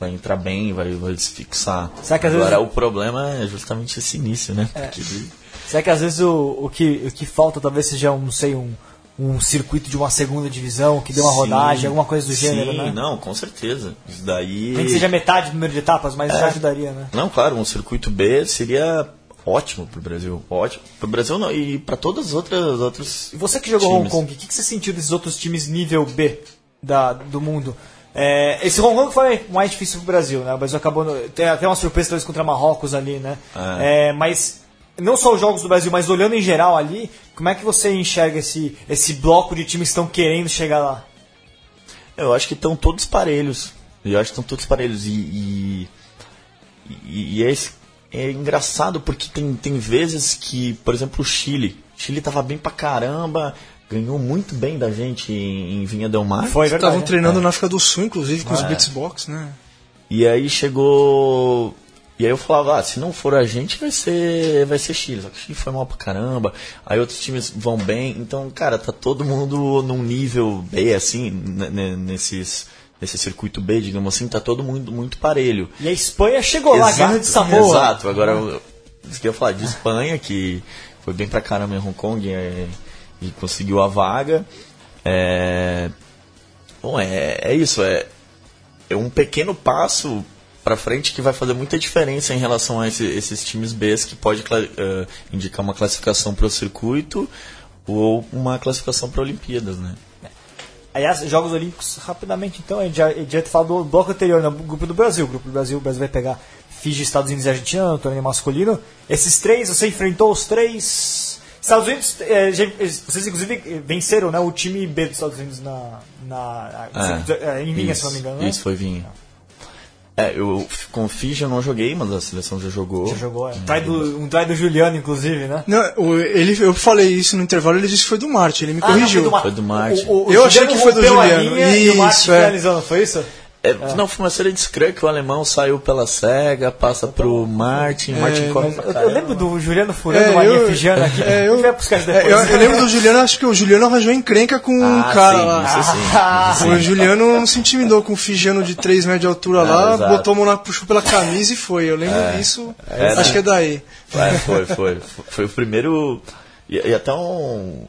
[0.00, 1.90] vai entrar bem, vai, vai se fixar.
[2.02, 4.68] Será que às Agora vezes- o problema é justamente esse início, né?
[4.72, 5.02] Porque
[5.68, 8.54] Será que às vezes o, o, que, o que falta talvez seja, um, não sei,
[8.54, 8.72] um,
[9.18, 12.46] um circuito de uma segunda divisão que dê uma Sim, rodagem, alguma coisa do sim,
[12.46, 12.90] gênero, né?
[12.92, 13.94] não, com certeza.
[14.08, 14.72] Isso daí.
[14.76, 17.06] Nem que seja metade do número de etapas, mas já ajudaria, né?
[17.12, 19.06] Não, claro, um circuito B seria
[19.44, 20.82] ótimo pro Brasil, ótimo.
[20.98, 24.12] Pro Brasil não, e para todas as outras outros E você que jogou Hong times.
[24.12, 26.40] Kong, o que, que você sentiu desses outros times nível B
[26.82, 27.76] da, do mundo?
[28.14, 30.52] É, esse Hong Kong foi mais difícil pro Brasil, né?
[30.54, 31.02] O Brasil acabou.
[31.04, 33.38] no- tem até uma surpresa talvez contra Marrocos ali, né?
[33.80, 34.62] É, mas
[35.00, 37.94] não só os jogos do Brasil, mas olhando em geral ali, como é que você
[37.94, 41.04] enxerga esse, esse bloco de times que estão querendo chegar lá?
[42.16, 43.72] Eu acho que estão todos parelhos.
[44.04, 45.06] Eu acho que estão todos parelhos.
[45.06, 45.88] E, e,
[47.06, 47.70] e- e é, esse-
[48.12, 51.82] é engraçado porque tem, tem vezes que, por exemplo, o Chile.
[51.96, 53.54] O Chile tava bem pra caramba,
[53.90, 56.46] ganhou muito bem da gente em, em Vinha Del Mar.
[56.46, 56.82] Foi verdade.
[56.82, 57.06] Estavam né?
[57.06, 58.68] treinando na África do Sul, inclusive, com os É.
[58.68, 59.52] Beatsbox, né?
[60.10, 61.74] E aí chegou.
[62.18, 65.22] E aí eu falava, ah, se não for a gente, vai ser, vai ser Chile.
[65.22, 66.52] Só que o Chile foi mal pra caramba.
[66.84, 68.14] Aí outros times vão bem.
[68.18, 72.66] Então, cara, tá todo mundo num nível B, assim, nesses,
[73.02, 75.68] nesse circuito B, digamos assim, tá todo mundo muito parelho.
[75.80, 77.68] E a Espanha chegou lá, ganhando de Samoa.
[77.68, 78.08] Exato.
[78.08, 78.62] Agora, eu,
[79.10, 80.62] isso que eu ia falar de Espanha, que
[81.04, 82.68] foi bem pra caramba em Hong Kong é,
[83.20, 84.46] e conseguiu a vaga.
[85.04, 85.90] É,
[86.80, 87.82] bom, é, é isso.
[87.82, 88.06] É,
[88.88, 90.24] é um pequeno passo
[90.62, 94.14] para frente que vai fazer muita diferença em relação a esse- esses times B que
[94.14, 97.28] pode eh, indicar uma classificação para o circuito
[97.84, 99.96] ou uma classificação para Olimpíadas, né?
[100.94, 104.42] Aliás, Jogos Olímpicos, rapidamente então, a gente já, a gente já falou do bloco anterior,
[104.42, 105.24] no grupo do Brasil.
[105.24, 106.38] O grupo do Brasil, o Brasil vai pegar
[106.68, 108.78] Fiji, Estados Unidos e Argentina, no torneio masculino.
[109.08, 111.40] Esses três, você enfrentou os três.
[111.60, 112.16] Estados Unidos,
[112.52, 112.66] já-
[113.06, 116.88] vocês inclusive eh, venceram né, o time B dos Estados Unidos na, na,
[117.40, 118.40] eh, em Vinha, se não me engano.
[118.42, 118.48] né?
[118.48, 119.06] Isso, foi Vinha.
[120.14, 123.06] É, eu com Fiji eu não joguei, mas a seleção já jogou.
[123.06, 123.52] Já jogou, é.
[123.66, 125.64] Try do, um try do Juliano, inclusive, né?
[125.66, 128.74] Não, o- ele, eu falei isso no intervalo, ele disse que foi do Marte, ele
[128.74, 129.30] me Ah, não, corrigiu.
[129.30, 130.04] Mar- Foi do Martin.
[130.06, 131.58] O, o, o Eu achei que foi do Juliano.
[131.58, 132.36] e o Isso, é.
[132.40, 133.24] finalizando, foi isso?
[133.64, 137.46] É, Não, foi uma série de scrum que o alemão saiu pela SEGA, passa pro
[137.46, 139.12] Martin, Martin corre Mas pra eu, eu caramba.
[139.12, 141.22] lembro do Juliano furando É, uma linha eu- figiana aqui.
[141.22, 142.32] é, eu- gente vai buscar isso É, depois.
[142.32, 145.38] eu, eu lembro do Juliano, acho que o Juliano arranjou encrenca com um Ah, cara
[145.38, 146.54] sim, lá.
[146.56, 146.70] isso sim.
[146.72, 149.94] O Juliano não se intimidou com o Figiano de 3 metros de altura É, lá,
[149.94, 150.10] exato.
[150.16, 151.84] botou a mão na, puxou pela camisa e foi.
[151.84, 153.32] Eu lembro disso, É, acho né?
[153.32, 153.82] que é daí.
[154.12, 154.98] É, foi, foi.
[155.28, 156.20] Foi o primeiro.
[156.68, 157.84] E, e até um.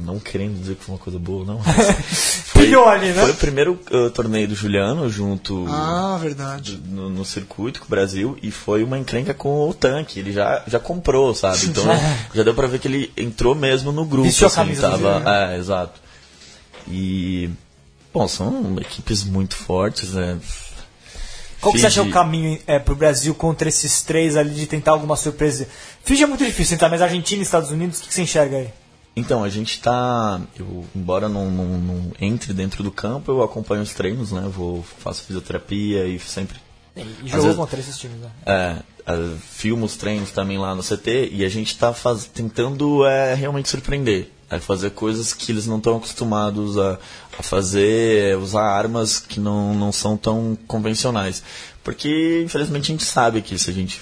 [0.00, 1.60] Não querendo dizer que foi uma coisa boa, não.
[2.62, 3.14] Foi, né?
[3.14, 6.80] foi o primeiro uh, torneio do Juliano junto Ah, verdade.
[6.86, 10.20] no, no circuito com o Brasil e foi uma encrenca com o tanque.
[10.20, 11.66] Ele já, já comprou, sabe?
[11.66, 11.84] Então
[12.32, 14.28] já deu pra ver que ele entrou mesmo no grupo.
[14.28, 15.28] Vestiu a assim, camisa do tava, Juliano.
[15.28, 16.00] É, exato.
[16.88, 17.50] E.
[18.14, 20.38] Bom, são equipes muito fortes, né?
[21.60, 24.92] Qual que você acha o caminho é, pro Brasil contra esses três ali de tentar
[24.92, 25.66] alguma surpresa?
[26.04, 28.56] Fiji é muito difícil tentar, mas Argentina e Estados Unidos, o que, que você enxerga
[28.56, 28.70] aí?
[29.14, 30.40] Então, a gente tá.
[30.58, 34.42] Eu, embora não, não, não entre dentro do campo, eu acompanho os treinos, né?
[34.44, 36.58] Eu vou, faço fisioterapia e sempre.
[36.96, 38.30] E jogou contra esses times, né?
[38.46, 43.04] É, é, filmo os treinos também lá no CT e a gente tá faz, tentando
[43.06, 44.30] é, realmente surpreender.
[44.50, 46.98] É fazer coisas que eles não estão acostumados a,
[47.38, 51.42] a fazer, é, usar armas que não, não são tão convencionais.
[51.82, 53.98] Porque, infelizmente, a gente sabe que se a gente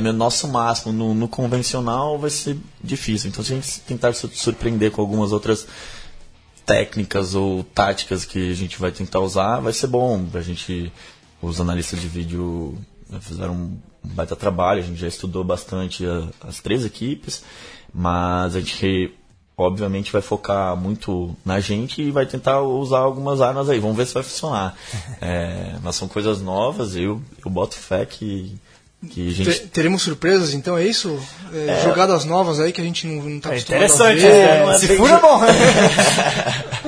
[0.00, 3.28] der o nosso máximo no, no convencional, vai ser difícil.
[3.30, 5.66] Então, se a gente tentar se surpreender com algumas outras
[6.66, 10.26] técnicas ou táticas que a gente vai tentar usar, vai ser bom.
[10.34, 10.92] A gente,
[11.42, 12.78] os analistas de vídeo
[13.08, 17.42] né, fizeram um baita trabalho, a gente já estudou bastante a- as três equipes,
[17.92, 19.12] mas a gente
[19.56, 23.78] obviamente vai focar muito na gente e vai tentar usar algumas armas aí.
[23.78, 24.74] Vamos ver se vai funcionar.
[25.20, 28.58] É, mas são coisas novas, eu, eu boto fé que,
[29.10, 31.18] que a gente Te- teremos surpresas, então, é isso?
[31.52, 34.34] É, Jogadas novas aí que a gente não, não tá É acostumado interessante, a ver.
[34.36, 35.40] é, não é se bem fura é bom.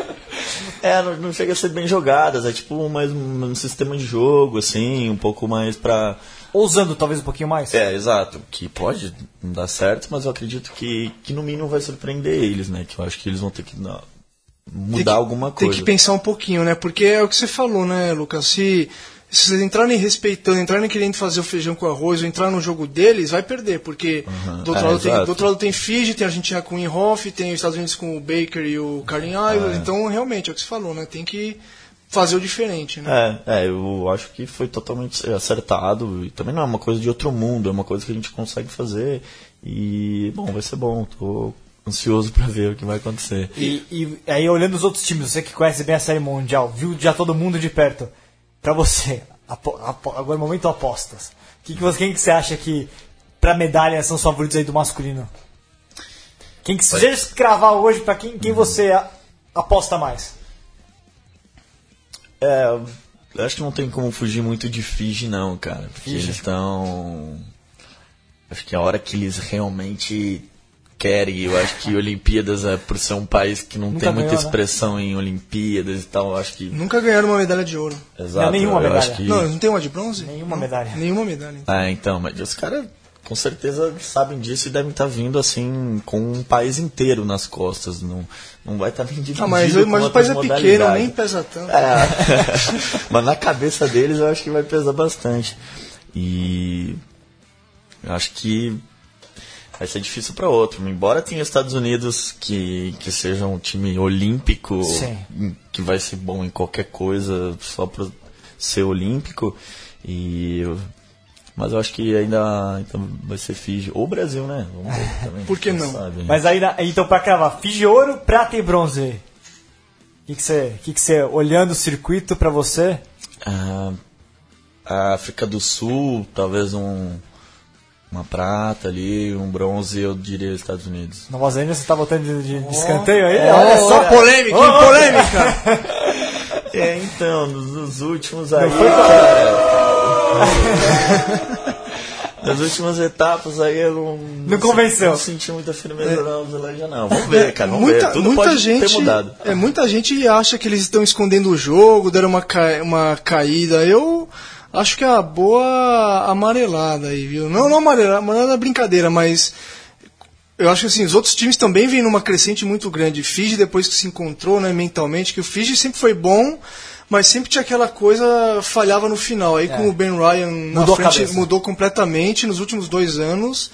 [0.82, 4.04] É, não, não chega a ser bem jogadas, é tipo mais um, um sistema de
[4.04, 6.16] jogo, assim, um pouco mais pra.
[6.52, 7.74] Ousando talvez um pouquinho mais.
[7.74, 9.12] É, exato, que pode
[9.42, 12.86] não dar certo, mas eu acredito que, que no mínimo vai surpreender eles, né?
[12.88, 14.02] Que eu acho que eles vão ter que dar-
[14.72, 15.72] mudar que- alguma coisa.
[15.72, 16.74] Tem que pensar um pouquinho, né?
[16.74, 18.46] Porque é o que você falou, né, Lucas?
[18.46, 18.88] Se,
[19.30, 22.86] se vocês entrarem respeitando, entrarem querendo fazer o feijão com arroz ou entrar no jogo
[22.86, 23.80] deles, vai perder.
[23.80, 24.24] Porque
[24.64, 26.78] do, outro É, lado tem, do outro lado tem Fiji, tem a Argentina com o
[26.78, 29.74] Inhofe, tem os Estados Unidos com o Baker e o Carlin Island.
[29.74, 29.76] É.
[29.76, 31.04] Então, realmente, é o que você falou, né?
[31.04, 31.56] Tem que
[32.08, 33.40] fazer o diferente, né?
[33.46, 37.08] É, é, eu acho que foi totalmente acertado e também não é uma coisa de
[37.08, 39.22] outro mundo, é uma coisa que a gente consegue fazer
[39.62, 41.52] e, bom, vai ser bom, tô
[41.86, 43.50] ansioso pra ver o que vai acontecer.
[43.56, 46.96] E, e aí, olhando os outros times, você que conhece bem a Série Mundial, viu
[46.98, 48.08] já todo mundo de perto.
[48.66, 51.30] Pra você, apo- apo- agora é momento apostas.
[51.62, 52.88] Que que você, quem que você acha que,
[53.40, 55.28] pra medalha, são os favoritos aí do masculino?
[56.64, 58.90] Quem que, se você cravar hoje, pra quem, quem você
[59.54, 60.34] aposta mais?
[62.40, 62.64] É,
[63.36, 65.88] eu acho que não tem como fugir muito de Fiji, não, cara.
[65.94, 67.38] Porque eles estão.
[68.50, 70.42] Acho que a hora que eles realmente
[70.98, 74.28] querem, eu acho que Olimpíadas, é, por ser um país que não Nunca tem muita
[74.28, 74.46] ganhou, né?
[74.46, 76.64] expressão em Olimpíadas e tal, eu acho que.
[76.66, 77.96] Nunca ganharam uma medalha de ouro.
[78.18, 78.98] Exato, nenhuma eu medalha.
[78.98, 79.22] acho que.
[79.24, 80.24] Não, não tem uma de bronze?
[80.24, 80.92] Nenhuma medalha.
[80.96, 81.58] Nenhuma medalha.
[81.66, 82.86] Ah, então, mas os caras
[83.24, 88.00] com certeza sabem disso e devem estar vindo assim com um país inteiro nas costas.
[88.00, 88.24] Não,
[88.64, 91.70] não vai estar nem dividido Ah, mas, mas o país é pequeno, nem pesa tanto.
[91.70, 92.06] É.
[93.10, 95.56] Mas na cabeça deles eu acho que vai pesar bastante.
[96.14, 96.94] E
[98.04, 98.78] eu acho que
[99.78, 100.86] vai ser difícil para outro.
[100.88, 105.56] Embora tenha Estados Unidos que, que seja um time olímpico, Sim.
[105.72, 108.06] que vai ser bom em qualquer coisa só para
[108.58, 109.56] ser olímpico.
[110.04, 110.62] E
[111.56, 113.90] mas eu acho que ainda, ainda vai ser Fiji.
[113.94, 114.66] Ou Brasil, né?
[114.74, 115.44] Vamos ver também.
[115.46, 115.90] Por que não?
[115.90, 116.24] sabe, né?
[116.28, 119.18] Mas aí, então, pra cravar, Fiji, ouro, prata e bronze.
[120.22, 123.00] O que que você, que que você, olhando o circuito pra você?
[123.44, 123.92] Ah,
[124.84, 127.16] a África do Sul, talvez um
[128.10, 131.26] uma prata ali, um bronze, eu diria Estados Unidos.
[131.30, 133.36] Nova Zelândia, você tá botando de, de- de escanteio aí?
[133.38, 134.04] Olha Olha só, só.
[134.08, 135.96] polêmica, ô, polêmica!
[136.74, 138.68] É, então, nos, nos últimos aí.
[138.68, 138.86] foi
[142.42, 144.18] Nas últimas etapas aí eu não.
[144.46, 145.10] Não convenceu.
[145.10, 147.08] Não senti muita firmeza na Nova Zelândia, não.
[147.08, 147.70] Vamos ver, cara.
[147.70, 148.12] Vamos muita, ver.
[148.12, 149.30] Tudo muita pode gente, ter mudado.
[149.44, 153.84] É, muita gente acha que eles estão escondendo o jogo, deram uma, ca- uma caída.
[153.84, 154.28] Eu
[154.76, 157.48] acho que é a boa amarelada aí, viu?
[157.48, 159.52] Não, não amarelada, amarelada é brincadeira, mas
[160.58, 163.22] eu acho que assim, os outros times também vêm numa crescente muito grande.
[163.22, 166.58] Fiji, depois que se encontrou né, mentalmente, que o Fiji sempre foi bom,
[167.10, 169.56] mas sempre tinha aquela coisa, falhava no final.
[169.56, 172.46] Aí com o Ben Ryan na Mudou frente, mudou completamente.
[172.46, 173.70] Nos últimos dois anos,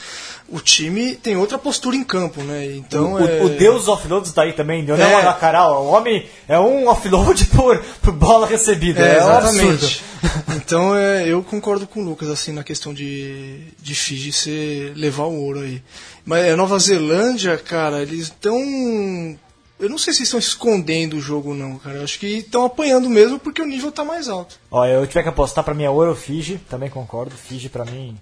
[0.53, 2.67] o time tem outra postura em campo, né?
[2.77, 3.43] Então, O, é...
[3.43, 5.15] o deus dos offloads tá aí também, Leonel É.
[5.23, 5.87] Alacaral.
[5.87, 9.01] O homem é um offload por, por bola recebida.
[9.01, 10.05] É, É, um exatamente.
[10.55, 15.25] então é, eu concordo com o Lucas assim na questão de, de Fiji ser levar
[15.25, 15.83] o ouro aí.
[16.25, 18.59] Mas a Nova Zelândia, cara, eles estão.
[19.81, 21.97] Eu não sei se estão escondendo o jogo não, cara.
[21.97, 24.61] Eu acho que estão apanhando mesmo porque o nível tá mais alto.
[24.71, 27.35] Ó, eu tiver que apostar pra mim é ouro ou Fiji, também concordo.
[27.35, 28.17] Fiji pra mim.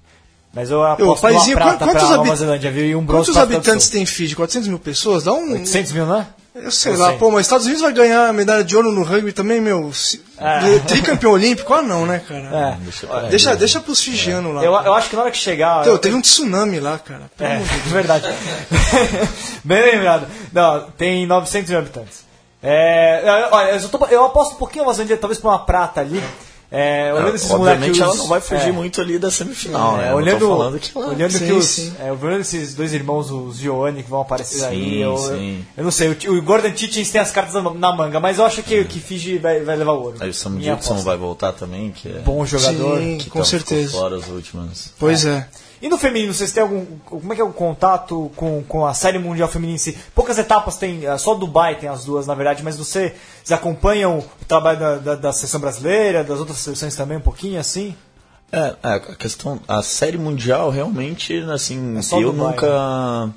[0.52, 2.84] Mas eu aposto Ô, uma paizinho, prata quantos pra Nova Zelândia, viu?
[2.84, 4.34] E um bronze Quantos habitantes tem Fiji?
[4.34, 5.22] 400 mil pessoas?
[5.24, 5.52] Dá um.
[5.52, 6.26] 800 mil, né?
[6.52, 7.18] Eu sei Eu lá, sei.
[7.18, 9.92] pô, mas Estados Unidos vai ganhar medalha de ouro no rugby também, meu.
[9.92, 10.80] Se- É.
[10.80, 11.72] Tricampeão olímpico?
[11.72, 12.40] Ah, não, né, cara?
[12.40, 12.76] É.
[12.84, 14.64] Deixa Deixa, deixa pros fijianos lá.
[14.64, 15.82] Eu, eu acho que na hora que chegar.
[15.82, 17.30] Então, teve um tsunami lá, cara.
[17.36, 17.92] Pelo É, amor de Deus.
[17.92, 18.26] verdade.
[19.64, 20.26] Bem lembrado.
[20.52, 22.24] Não, tem 900 mil habitantes.
[22.62, 26.00] É, eu- olha, eu, tô- eu aposto um pouquinho Nova Zelândia, talvez pra uma prata
[26.00, 26.22] ali.
[26.72, 28.00] É, olhando esses Obviamente moleques.
[28.00, 30.06] ela os- não vai fugir é, muito ali da semifinal, né?
[30.06, 31.92] É, Eu olhando, tô falando que ela- olhando Sim, que os, sim.
[31.98, 35.64] é, olhando esses dois irmãos, os Giovanni, que vão aparecer Sim, aí, eu, sim.
[35.76, 38.62] eu não sei, o, o Gordon Tietjens tem as cartas na, manga, mas eu acho
[38.62, 40.16] que, que Fiji vai, vai levar o ouro.
[40.20, 42.20] Aí o Sam Gibson vai voltar também, que é.
[42.20, 42.98] Bom jogador.
[43.00, 43.90] Sim, que com tá- certeza.
[43.98, 44.92] Fora as últimas.
[44.96, 45.48] Pois é.
[45.82, 46.84] E no feminino, vocês têm algum.
[47.06, 49.96] Como é que é o contato com, com a Série Mundial Feminina em si?
[50.14, 54.18] Poucas etapas tem, eh, só Dubai tem as duas, na verdade, mas você, vocês acompanham
[54.18, 57.96] o trabalho da, da, da seleção brasileira, das outras seleções também, um pouquinho assim?
[58.52, 59.60] É, é, a questão.
[59.66, 63.34] A série mundial realmente, assim, É eu Dubai, nunca.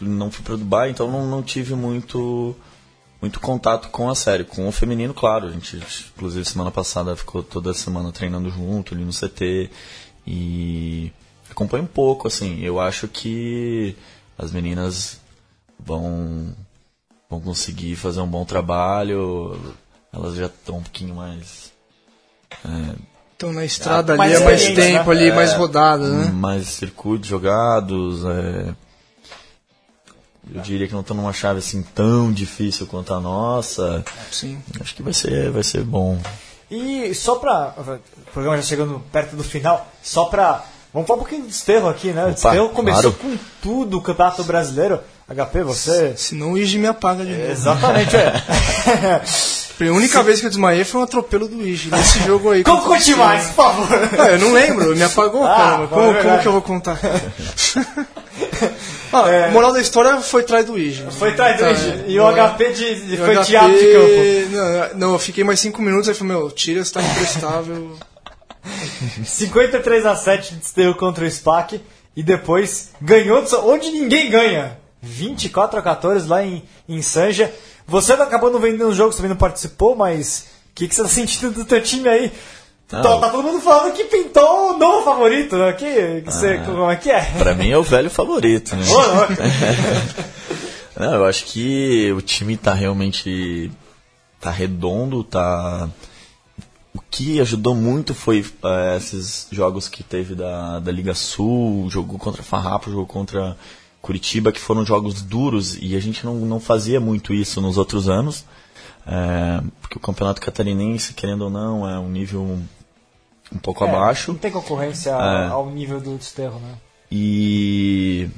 [0.00, 2.56] Não fui pra Dubai, então não, não tive muito.
[3.20, 4.44] Muito contato com a série.
[4.44, 5.48] Com o feminino, claro.
[5.48, 5.82] A gente,
[6.14, 9.70] inclusive, semana passada ficou toda semana treinando junto ali no CT.
[10.26, 11.12] E
[11.54, 12.60] acompanho um pouco, assim.
[12.60, 13.96] Eu acho que
[14.36, 15.20] as meninas
[15.78, 16.54] vão,
[17.30, 19.74] vão conseguir fazer um bom trabalho.
[20.12, 21.72] Elas já estão um pouquinho mais.
[23.36, 25.20] Então na estrada mais ali é mais tempo né?
[25.20, 26.30] ali, mais rodada, né?
[26.30, 28.24] mais circuitos jogados.
[28.24, 28.74] é,
[30.54, 34.04] Eu diria que não estão numa chave assim tão difícil quanto a nossa.
[34.30, 34.62] Sim.
[34.80, 36.18] Acho que vai ser, vai ser bom.
[36.70, 37.74] E só pra.
[37.76, 40.64] O programa já chegando perto do final, só pra.
[40.94, 42.20] Vamos falar um pouquinho do Desterro aqui, né?
[42.22, 43.16] O Opa, Desterro começou claro.
[43.18, 45.00] com tudo o Campeonato Brasileiro.
[45.28, 46.14] HP, você.
[46.16, 47.50] Senão o Igi me apaga de novo.
[47.50, 48.32] Exatamente, é.
[49.76, 51.90] A única vez que eu desmaiei foi um atropelo do Igi.
[51.90, 52.62] Nesse jogo aí.
[52.62, 53.88] Como conte mais, por favor?
[54.20, 55.88] Ah, eu não lembro, me apagou, Ah, caramba.
[55.88, 56.96] Como, como que eu vou contar?
[59.12, 59.50] ah, É.
[59.50, 61.04] moral da história foi trás do Igi.
[61.10, 62.04] Foi atrás do Tá, Igi.
[62.06, 62.22] E é.
[62.22, 64.52] o HP de, de, E foi HP teatro de campo.
[64.52, 67.96] Não, não, eu fiquei mais 5 minutos aí falei, meu, tira, você tá imprestável.
[69.24, 71.80] 53 a 7 de Desterro contra o SPAC.
[72.16, 74.78] E depois ganhou de- onde ninguém ganha.
[75.02, 77.52] 24 a 14 lá em, em Sanja.
[77.86, 81.02] Você acabou não vendendo o jogo, você também não participou, mas o que, que você
[81.02, 82.32] tá sentindo do teu time aí?
[82.88, 85.72] Tá, tá todo mundo falando que pintou o novo favorito, né?
[85.72, 86.64] Que, que você, Ah.
[86.64, 87.20] como é que é?
[87.38, 88.84] Pra mim é o velho favorito, né?
[90.98, 93.70] Não, eu acho que o time tá realmente
[94.40, 95.88] tá redondo, tá
[97.14, 102.42] que ajudou muito foi eh, esses jogos que teve da, da Liga Sul, jogou contra
[102.42, 103.56] Farrapo, jogou contra
[104.02, 108.08] Curitiba, que foram jogos duros e a gente não, não fazia muito isso nos outros
[108.08, 108.44] anos,
[109.06, 112.58] eh, porque o Campeonato Catarinense, querendo ou não, é um nível
[113.52, 114.32] um pouco É, abaixo.
[114.32, 115.46] Não tem concorrência É.
[115.46, 116.74] ao nível do Desterro, né?
[117.12, 118.28] E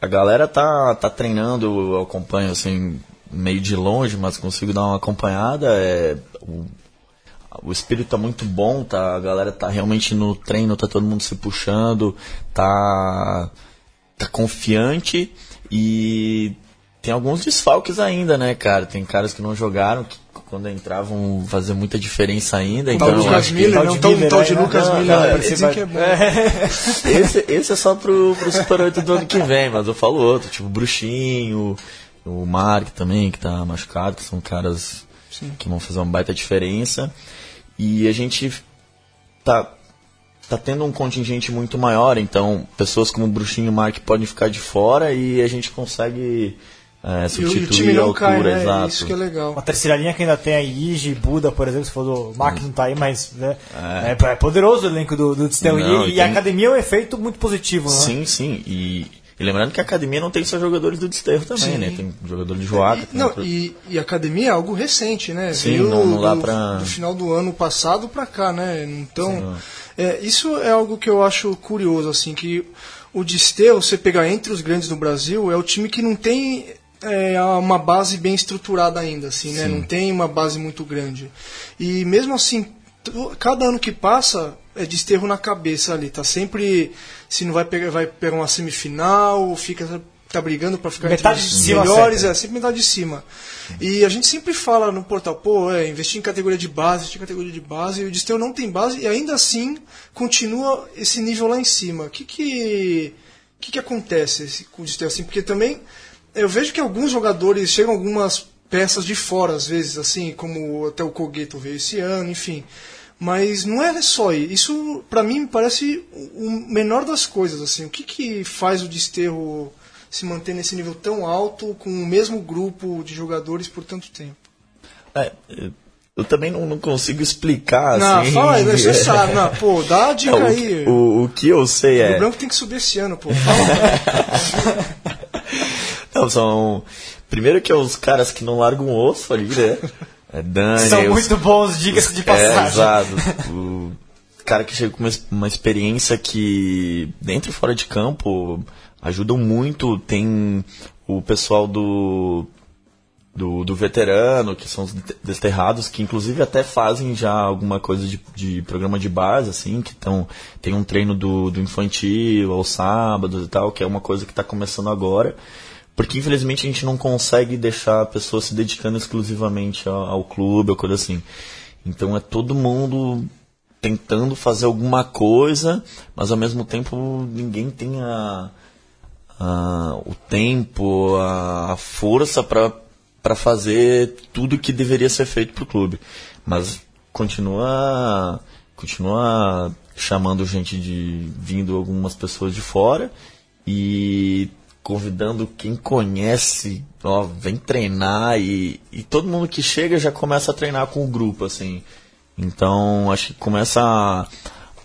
[0.00, 2.98] a galera tá, tá treinando, eu acompanho assim,
[3.30, 5.66] meio de longe, mas consigo dar uma acompanhada.
[5.74, 6.64] É, o,
[7.62, 11.22] o espírito tá muito bom, tá, a galera tá realmente no treino, tá todo mundo
[11.22, 12.16] se puxando,
[12.54, 13.50] tá,
[14.16, 15.32] tá confiante
[15.70, 16.52] e
[17.00, 18.86] tem alguns desfalques ainda, né, cara?
[18.86, 20.16] Tem caras que não jogaram, que
[20.48, 22.92] quando entravam fazer muita diferença ainda.
[22.92, 24.60] Então, Tal de acho que- Miller, não tal, Miller, tal de né?
[24.60, 25.98] Lucas Não, Miller, não, é, esse vai- que é bom.
[27.08, 30.16] esse, esse é só pro, pro Super 8 do ano que vem, mas eu falo
[30.20, 31.74] outro, tipo o Bruxinho,
[32.24, 35.06] o Mark também, que tá machucado, que são caras
[35.58, 37.12] que vão fazer uma baita diferença.
[37.78, 38.52] E a gente
[39.44, 39.70] tá,
[40.48, 44.26] tá tendo um contingente muito maior, então pessoas como o Bruxinho e o Mark podem
[44.26, 46.56] ficar de fora e a gente consegue
[47.02, 48.62] é, E o, substituir o time a altura, cai, né?
[48.62, 48.88] exato.
[48.88, 49.52] Isso que é legal.
[49.52, 52.60] Uma terceira linha que ainda tem aí, Igi, Buda, por exemplo, se for do Mark
[52.62, 53.56] não tá aí, mas né,
[54.06, 54.12] é.
[54.12, 55.50] é poderoso o elenco do, do.
[55.62, 57.96] Não, E, e e a tem- academia é um efeito muito positivo, né?
[57.96, 58.62] Sim, sim.
[58.66, 59.06] E,
[59.40, 61.78] e lembrando que a academia não tem só jogadores do desterro também, Sim.
[61.78, 61.92] né?
[61.96, 63.02] Tem jogador de Joaca.
[63.02, 65.52] E, tem não, outro- e, e academia é algo recente, né?
[65.54, 68.84] Sim, Veio não- não do, pra- do final do ano passado pra cá, né?
[68.84, 69.56] Então,
[69.96, 72.64] é, isso é algo que eu acho curioso, assim, que
[73.12, 76.66] o Desterro, você pegar entre os grandes do Brasil, é o time que não tem
[77.02, 79.66] é, uma base bem estruturada ainda, assim, né?
[79.66, 81.30] Não tem uma base muito grande.
[81.80, 82.66] E mesmo assim,
[83.40, 86.92] cada ano que passa é desterro na cabeça ali, tá sempre
[87.28, 90.02] se não vai pegar, vai pegar uma semifinal, fica
[90.32, 92.30] tá brigando para ficar Metade entre de os cima melhores, sempre.
[92.30, 93.22] é sempre metade de cima.
[93.80, 97.18] E a gente sempre fala no portal, pô, é, investir em categoria de base, investir
[97.18, 99.76] em categoria de base, e o Desterro não tem base e ainda assim
[100.14, 102.04] continua esse nível lá em cima.
[102.04, 103.14] O que que,
[103.60, 105.24] que, que acontece com o Desterro assim?
[105.24, 105.80] Porque também
[106.34, 111.04] eu vejo que alguns jogadores chegam algumas peças de fora, às vezes, assim, como até
[111.04, 112.64] o Cogueto veio esse ano, enfim.
[113.24, 115.04] Mas não é só isso.
[115.08, 116.04] Pra mim, me parece
[116.34, 117.84] o menor das coisas, assim.
[117.84, 119.72] O que, que faz o Desterro
[120.10, 124.34] se manter nesse nível tão alto, com o mesmo grupo de jogadores por tanto tempo?
[125.14, 125.30] É,
[126.16, 128.32] eu também não, não consigo explicar, não, assim.
[128.32, 129.34] fala aí, você sabe.
[129.34, 130.56] Não, pô, dá a dica Não, o, aí.
[130.56, 132.18] que- o, o que eu sei O é.
[132.18, 133.30] branco tem que subir esse ano, pô.
[133.32, 134.92] Fala.
[136.14, 136.82] Não, são.
[137.30, 139.78] Primeiro que é os caras que não largam o osso ali, né?
[140.32, 142.66] É Dani, São os- muito bons, diga-se de É, passagem.
[142.68, 143.50] exato.
[143.52, 143.92] O
[144.44, 148.64] cara que chega com uma, uma experiência que, dentro e fora de campo,
[149.00, 149.98] ajudam muito.
[149.98, 150.64] Tem
[151.06, 152.46] o pessoal do,
[153.34, 158.06] do, do veterano, que são os de- desterrados, que inclusive até fazem já alguma coisa
[158.06, 160.26] de, de programa de base, assim, que tão,
[160.60, 164.32] tem um treino do, do infantil aos sábados e tal, que é uma coisa que
[164.32, 165.36] está começando agora.
[165.94, 170.70] Porque infelizmente a gente não consegue deixar a pessoa se dedicando exclusivamente ao, ao clube
[170.70, 171.22] ou coisa assim.
[171.84, 173.24] Então é todo mundo
[173.80, 175.82] tentando fazer alguma coisa,
[176.14, 176.96] mas ao mesmo tempo
[177.30, 178.50] ninguém tem a,
[179.38, 185.66] a- o tempo, a, a força para fazer tudo que deveria ser feito para o
[185.66, 185.98] clube.
[186.46, 186.80] Mas
[187.12, 188.40] continua,
[188.76, 191.28] continua chamando gente de.
[191.36, 193.12] vindo algumas pessoas de fora
[193.66, 194.48] e
[194.82, 200.54] convidando quem conhece, ó, vem treinar e, e todo mundo que chega já começa a
[200.54, 201.82] treinar com o grupo, assim.
[202.36, 204.26] Então acho que começa a,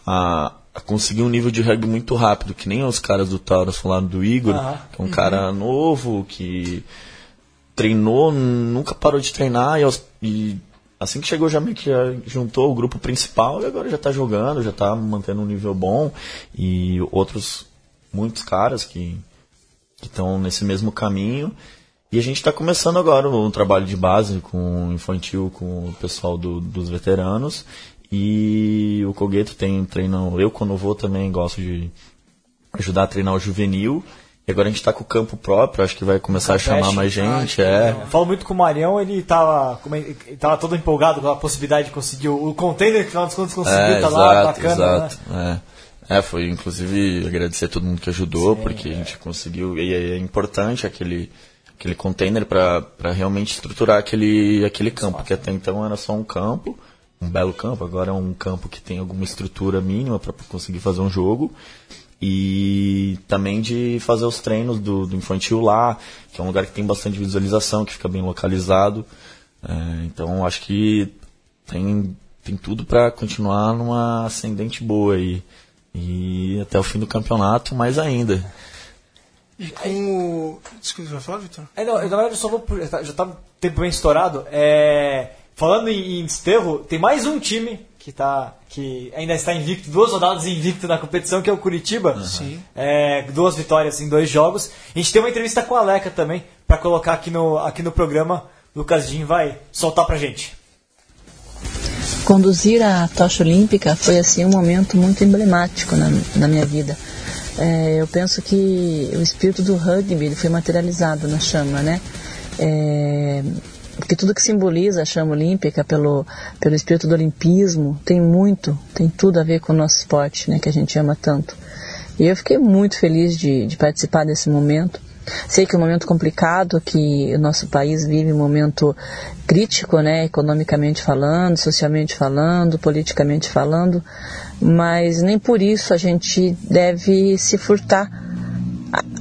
[0.06, 3.78] a, a conseguir um nível de rugby muito rápido, que nem os caras do Taurus
[3.78, 4.78] falaram do Igor, Aham.
[4.92, 6.84] que é um cara novo, que
[7.76, 10.58] treinou, nunca parou de treinar e, aos- e
[11.00, 14.12] assim que chegou já meio que já juntou o grupo principal e agora já tá
[14.12, 16.12] jogando, já tá mantendo um nível bom
[16.58, 17.66] e outros
[18.12, 19.16] muitos caras que
[20.00, 21.52] que estão nesse mesmo caminho.
[22.12, 25.94] E a gente está começando agora um trabalho de base com o infantil, com o
[26.00, 27.66] pessoal do- dos veteranos.
[28.10, 30.40] E o Cogueto tem treino.
[30.40, 31.92] Eu, quando vou, também gosto de
[32.74, 34.04] ajudar a treinar o juvenil.
[34.48, 36.94] E agora a gente está com o campo próprio, acho que vai começar a chamar
[36.94, 37.62] mais gente.
[37.62, 37.94] É.
[38.02, 41.36] Eu falo muito com o Marião, ele tava, como ele tava todo empolgado com a
[41.36, 44.62] possibilidade de conseguir o, o container, que afinal dos contos conseguiu, É, tá lá, exato,
[44.62, 44.74] bacana.
[44.86, 45.18] exato.
[45.28, 45.62] Né?
[45.74, 45.77] É.
[46.10, 50.18] É, foi inclusive agradecer a todo mundo que ajudou, porque a gente conseguiu, e é
[50.18, 51.30] importante aquele,
[51.78, 56.80] aquele container para realmente estruturar aquele, aquele campo, que até então era só um campo,
[57.20, 61.02] um belo campo, agora é um campo que tem alguma estrutura mínima para conseguir fazer
[61.02, 61.52] um jogo.
[62.20, 66.00] E também de fazer os treinos do, do infantil lá,
[66.34, 69.06] que é um lugar que tem bastante visualização, que fica bem localizado.
[69.62, 71.14] É, então acho que
[71.68, 75.36] tem, tem tudo para continuar numa ascendente boa aí.
[75.36, 75.44] E
[76.62, 78.44] até o fim do campeonato, mais ainda.
[79.60, 80.62] E com o.
[80.80, 81.66] Desculpa, vai falar, Vitor?
[81.76, 82.64] É, não, na verdade, eu só vou.
[82.80, 83.28] Já tá, já tá
[83.60, 84.46] tempo bem estourado.
[84.52, 89.90] É, falando em, em desterro, tem mais um time que, tá, que ainda está invicto,
[89.90, 92.24] duas rodadas invicto na competição, que é o Curitiba.
[92.24, 92.64] Sim.
[92.76, 94.72] É, duas vitórias em dois jogos.
[94.96, 97.92] A gente tem uma entrevista com a Aleca também, para colocar aqui no, aqui no
[97.92, 98.46] programa.
[98.76, 100.56] Lucas Jim vai soltar pra gente.
[102.28, 106.98] Conduzir a tocha olímpica foi assim um momento muito emblemático na, na minha vida.
[107.58, 112.02] É, eu penso que o espírito do rugby foi materializado na chama, né?
[112.60, 113.42] É,
[113.96, 116.28] porque tudo que simboliza a chama olímpica pelo,
[116.60, 120.60] pelo espírito do olimpismo tem muito, tem tudo a ver com o nosso esporte, né,
[120.60, 121.56] que a gente ama tanto.
[122.20, 125.00] E eu fiquei muito feliz de, de participar desse momento.
[125.48, 128.96] Sei que é um momento complicado, que o nosso país vive um momento
[129.46, 134.04] crítico, né, economicamente falando, socialmente falando, politicamente falando,
[134.62, 138.10] mas nem por isso a gente deve se furtar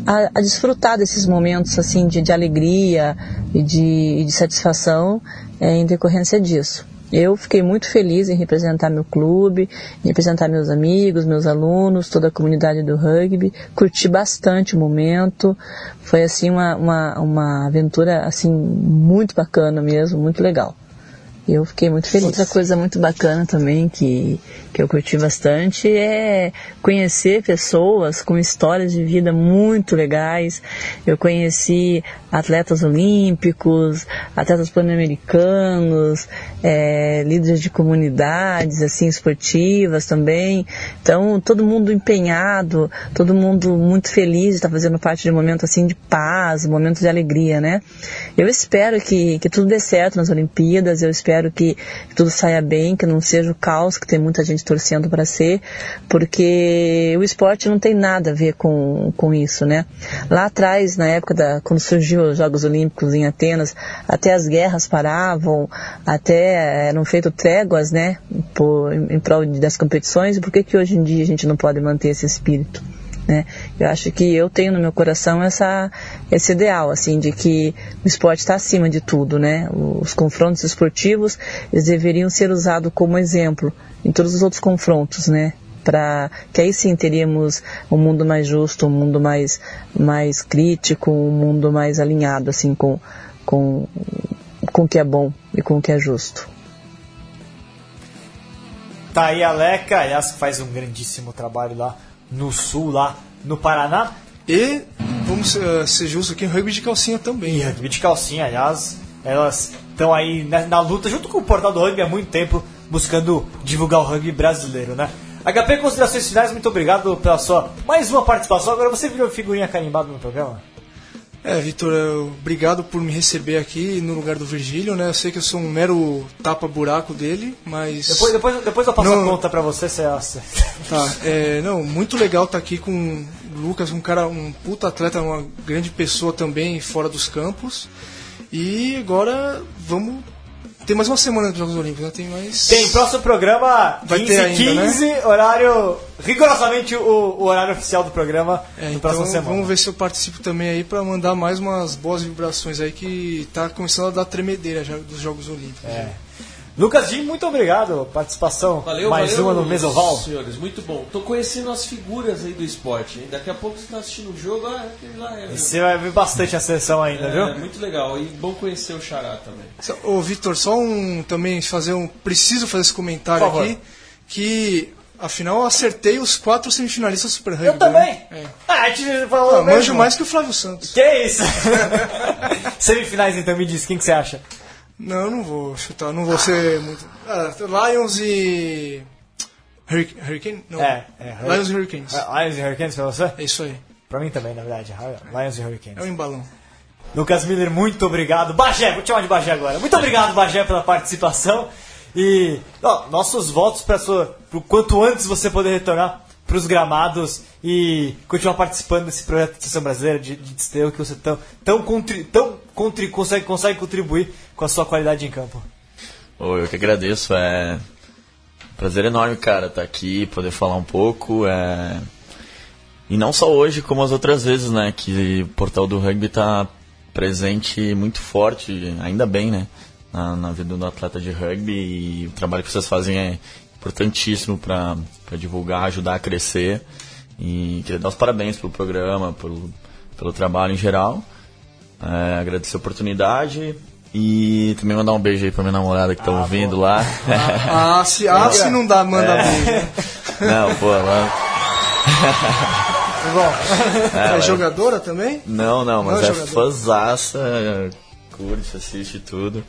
[0.06, 3.16] a, a desfrutar desses momentos assim de, de alegria
[3.52, 5.20] e de, de satisfação
[5.60, 6.86] é, em decorrência disso.
[7.12, 9.68] Eu fiquei muito feliz em representar meu clube,
[10.04, 13.52] em representar meus amigos, meus alunos, toda a comunidade do rugby.
[13.74, 15.56] Curti bastante o momento.
[16.02, 20.74] Foi assim uma, uma, uma aventura assim muito bacana mesmo, muito legal.
[21.48, 22.26] Eu fiquei muito feliz.
[22.26, 24.40] Outra coisa muito bacana também que,
[24.76, 26.52] que eu curti bastante é
[26.82, 30.60] conhecer pessoas com histórias de vida muito legais.
[31.06, 34.06] Eu conheci atletas olímpicos,
[34.36, 36.28] atletas pan-americanos,
[36.62, 40.66] é, líderes de comunidades assim esportivas também.
[41.00, 45.64] Então todo mundo empenhado, todo mundo muito feliz de estar fazendo parte de um momento
[45.64, 47.80] assim de paz, um momento de alegria, né?
[48.36, 51.00] Eu espero que, que tudo dê certo nas Olimpíadas.
[51.00, 51.78] Eu espero que
[52.14, 55.60] tudo saia bem, que não seja o caos que tem muita gente torcendo para ser,
[56.08, 59.86] porque o esporte não tem nada a ver com, com isso, né?
[60.28, 63.74] Lá atrás, na época da, quando surgiu os Jogos Olímpicos em Atenas,
[64.08, 65.70] até as guerras paravam,
[66.04, 68.18] até eram feitas tréguas, né,
[68.52, 71.80] por, em prol das competições, por que que hoje em dia a gente não pode
[71.80, 72.82] manter esse espírito?
[73.26, 73.44] Né?
[73.78, 75.90] Eu acho que eu tenho no meu coração essa,
[76.30, 77.74] esse ideal, assim, de que
[78.04, 79.68] o esporte está acima de tudo, né?
[79.72, 81.38] Os confrontos esportivos,
[81.72, 83.72] eles deveriam ser usados como exemplo
[84.04, 85.54] em todos os outros confrontos, né?
[85.82, 89.60] Para que aí sim teríamos um mundo mais justo, um mundo mais,
[89.98, 92.98] mais crítico, um mundo mais alinhado, assim, com,
[93.44, 93.88] com,
[94.72, 96.48] com o que é bom e com o que é justo.
[99.12, 101.96] Tá aí a Leca, aliás, faz um grandíssimo trabalho lá
[102.30, 104.12] no sul, lá no Paraná.
[104.48, 104.82] E,
[105.26, 107.56] vamos uh, ser justos aqui, rugby de calcinha também.
[107.56, 107.66] E né?
[107.66, 111.80] rugby de calcinha, aliás, elas estão aí na, na, luta junto com o Portal do
[111.80, 115.10] Rugby há muito tempo, buscando divulgar o rugby brasileiro, né?
[115.44, 118.72] HP Considerações Finais, muito obrigado pela sua mais uma participação.
[118.72, 120.60] Agora você virou figurinha carimbada no programa?
[121.46, 121.92] É, Vitor,
[122.40, 125.06] obrigado por me receber aqui no lugar do Virgílio, né?
[125.06, 128.08] Eu sei que eu sou um mero tapa-buraco dele, mas.
[128.08, 130.42] Depois, depois, depois eu passo não, a conta pra você, você acha.
[130.88, 133.24] Tá, é, não, muito legal estar tá aqui com
[133.54, 137.88] o Lucas, um cara, um puta atleta, uma grande pessoa também fora dos campos.
[138.52, 140.24] E agora vamos
[140.86, 142.10] tem mais uma semana dos Jogos Olímpicos, né?
[142.14, 142.68] Tem mais.
[142.68, 145.26] Tem, próximo programa, Vai 15, ter ainda, 15 né?
[145.26, 145.96] horário.
[146.22, 149.48] rigorosamente o, o, horário oficial do programa é, então próxima semana.
[149.48, 153.48] Vamos ver se eu participo também aí pra mandar mais umas boas vibrações aí que
[153.52, 155.84] tá começando a dar tremedeira já dos Jogos Olímpicos.
[155.84, 156.04] É.
[156.04, 156.14] Né?
[156.78, 158.06] Lucas Jim, muito obrigado.
[158.12, 160.16] Participação valeu, mais valeu, uma no Mesoval.
[160.18, 161.06] Senhores, muito bom.
[161.10, 163.18] Tô conhecendo as figuras aí do esporte.
[163.18, 163.28] Hein?
[163.30, 165.46] Daqui a pouco você tá assistindo o jogo, ah, aquele lá é.
[165.48, 167.58] Você vai ver bastante a seleção ainda, é, viu?
[167.58, 168.18] muito legal.
[168.18, 169.64] E bom conhecer o Xará também.
[170.04, 172.06] Ô, Vitor, só um também fazer um.
[172.06, 173.78] Preciso fazer esse comentário aqui.
[174.28, 177.66] Que Afinal, eu acertei os quatro semifinalistas do Super Rugby.
[177.66, 178.12] Eu também.
[178.12, 178.26] Né?
[178.30, 178.44] É.
[178.68, 180.92] Ah, a gente falou ah, manjo mais que o Flávio Santos.
[180.92, 181.42] Que isso?
[182.78, 184.42] Semifinais, então, me diz, quem que você acha?
[184.98, 187.04] Não, eu não vou chutar, não vou ser muito.
[187.28, 187.52] Ah,
[187.90, 189.02] Lions e.
[189.90, 190.20] Hurricane?
[190.20, 190.64] Hurricane?
[190.70, 190.80] Não.
[190.80, 192.14] É, é Lions e Hurricanes.
[192.14, 193.32] É, Lions e Hurricanes pra você?
[193.38, 193.76] É isso aí.
[194.08, 194.94] Pra mim também, na verdade.
[195.32, 195.98] Lions e Hurricanes.
[195.98, 196.42] É o embalão.
[197.14, 198.54] Lucas Miller, muito obrigado.
[198.54, 199.78] Bagé, vou te chamar de Bagé agora.
[199.78, 201.68] Muito obrigado, Bagé, pela participação.
[202.14, 203.98] E ó, nossos votos para
[204.52, 209.62] o quanto antes você poder retornar para os gramados e continuar participando desse projeto de
[209.64, 211.84] seleção brasileira de, de desterro que você tão, tão,
[212.32, 215.60] tão contri, consegue, consegue contribuir com a sua qualidade em campo.
[216.38, 217.80] Oh, eu que agradeço, é
[218.76, 221.98] prazer enorme, cara, estar tá aqui, poder falar um pouco, é...
[223.08, 226.68] e não só hoje, como as outras vezes, né, que o Portal do Rugby está
[227.14, 229.66] presente muito forte, ainda bem, né,
[230.12, 233.38] na, na vida do atleta de rugby e o trabalho que vocês fazem é
[233.76, 234.96] importantíssimo para
[235.32, 236.82] divulgar, ajudar a crescer.
[237.38, 239.70] E queria dar os parabéns pelo programa, pelo,
[240.16, 241.22] pelo trabalho em geral.
[242.02, 243.74] É, agradecer a oportunidade
[244.14, 247.04] E também mandar um beijo aí pra minha namorada que tá ouvindo lá.
[247.70, 249.42] Ah, se, ah, se não dá, manda É.
[249.42, 249.88] beijo.
[250.38, 251.32] Não, pô, ela...
[254.14, 255.42] É, jogadora também?
[255.46, 257.90] Não, não, mas Não é é fãzaça,
[258.36, 259.64] curte, assiste tudo.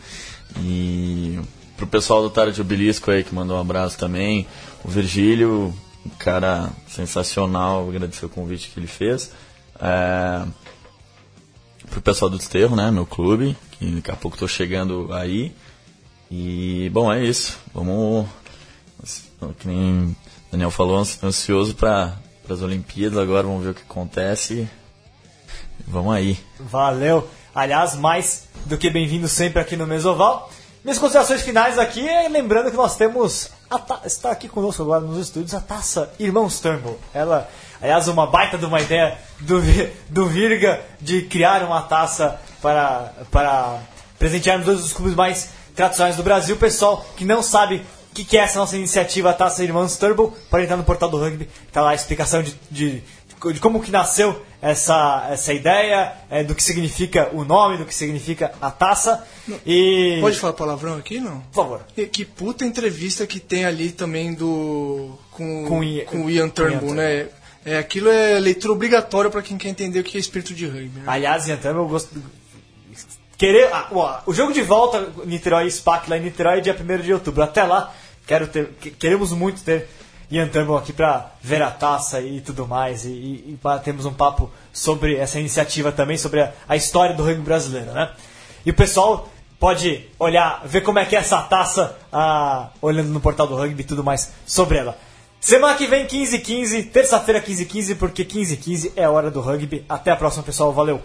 [0.59, 1.39] E
[1.75, 4.47] pro pessoal do Tarde Obelisco aí que mandou um abraço também.
[4.83, 5.73] O Virgílio,
[6.05, 9.31] um cara sensacional, agradecer o convite que ele fez.
[9.79, 10.41] É,
[11.89, 15.53] pro pessoal do Desterro, né, meu clube, que daqui a pouco tô chegando aí.
[16.29, 17.57] E, bom, é isso.
[17.73, 18.27] Vamos,
[19.59, 20.15] que nem o
[20.51, 22.15] Daniel falou, ans- ansioso para
[22.49, 24.67] as Olimpíadas agora, vamos ver o que acontece.
[25.87, 26.37] Vamos aí.
[26.59, 27.27] Valeu.
[27.55, 30.51] Aliás, mais do que bem-vindo sempre aqui no Mesoval.
[30.83, 33.49] Minhas considerações finais aqui lembrando que nós temos
[33.87, 36.97] ta- está aqui conosco agora nos estúdios a taça Irmãos Turnbull.
[37.13, 37.49] Ela,
[37.81, 39.61] aliás, uma baita de uma ideia do,
[40.09, 43.79] do Virga de criar uma taça para, para
[44.17, 46.57] presentearmos dois dos clubes mais tradicionais do Brasil.
[46.57, 50.35] Pessoal que não sabe o que, que é essa nossa iniciativa, a Taça Irmãos Turbo,
[50.49, 53.03] pode entrar no portal do rugby, tá lá a explicação de, de,
[53.53, 57.93] de como que nasceu essa, essa ideia, é, do que significa o nome, do que
[57.93, 59.23] significa a taça.
[59.65, 60.17] E.
[60.19, 61.41] Pode falar palavrão aqui, não?
[61.51, 61.81] Por favor.
[61.95, 65.11] E Que puta entrevista que tem ali também do.
[65.31, 67.27] com, Com com o Ian o Ian Turnbull, né?
[67.69, 70.99] É, aquilo é leitura obrigatória pra quem quer entender o que é espírito de rugby.
[70.99, 71.03] Né?
[71.05, 72.09] Aliás, então eu gosto.
[73.37, 73.69] Querer.
[73.73, 77.43] ah, o jogo de volta, Niterói SPAC lá em Niterói, é dia 1 de outubro.
[77.43, 77.93] Até lá,
[78.25, 79.87] quero ter, que- queremos muito ter
[80.31, 83.03] Ian Turnbull aqui pra ver a taça e tudo mais.
[83.05, 87.13] E, e, e para termos um papo sobre essa iniciativa também, sobre a, a história
[87.15, 88.11] do rugby brasileiro, né?
[88.65, 93.19] E o pessoal pode olhar, ver como é que é essa taça, ah, olhando no
[93.19, 94.97] portal do rugby e tudo mais sobre ela.
[95.47, 99.39] Semana que vem, 15 15 terça-feira, 15 15 porque 15 15 é a hora do
[99.39, 99.85] rugby.
[99.87, 100.73] Até a próxima, pessoal.
[100.73, 101.01] Valeu!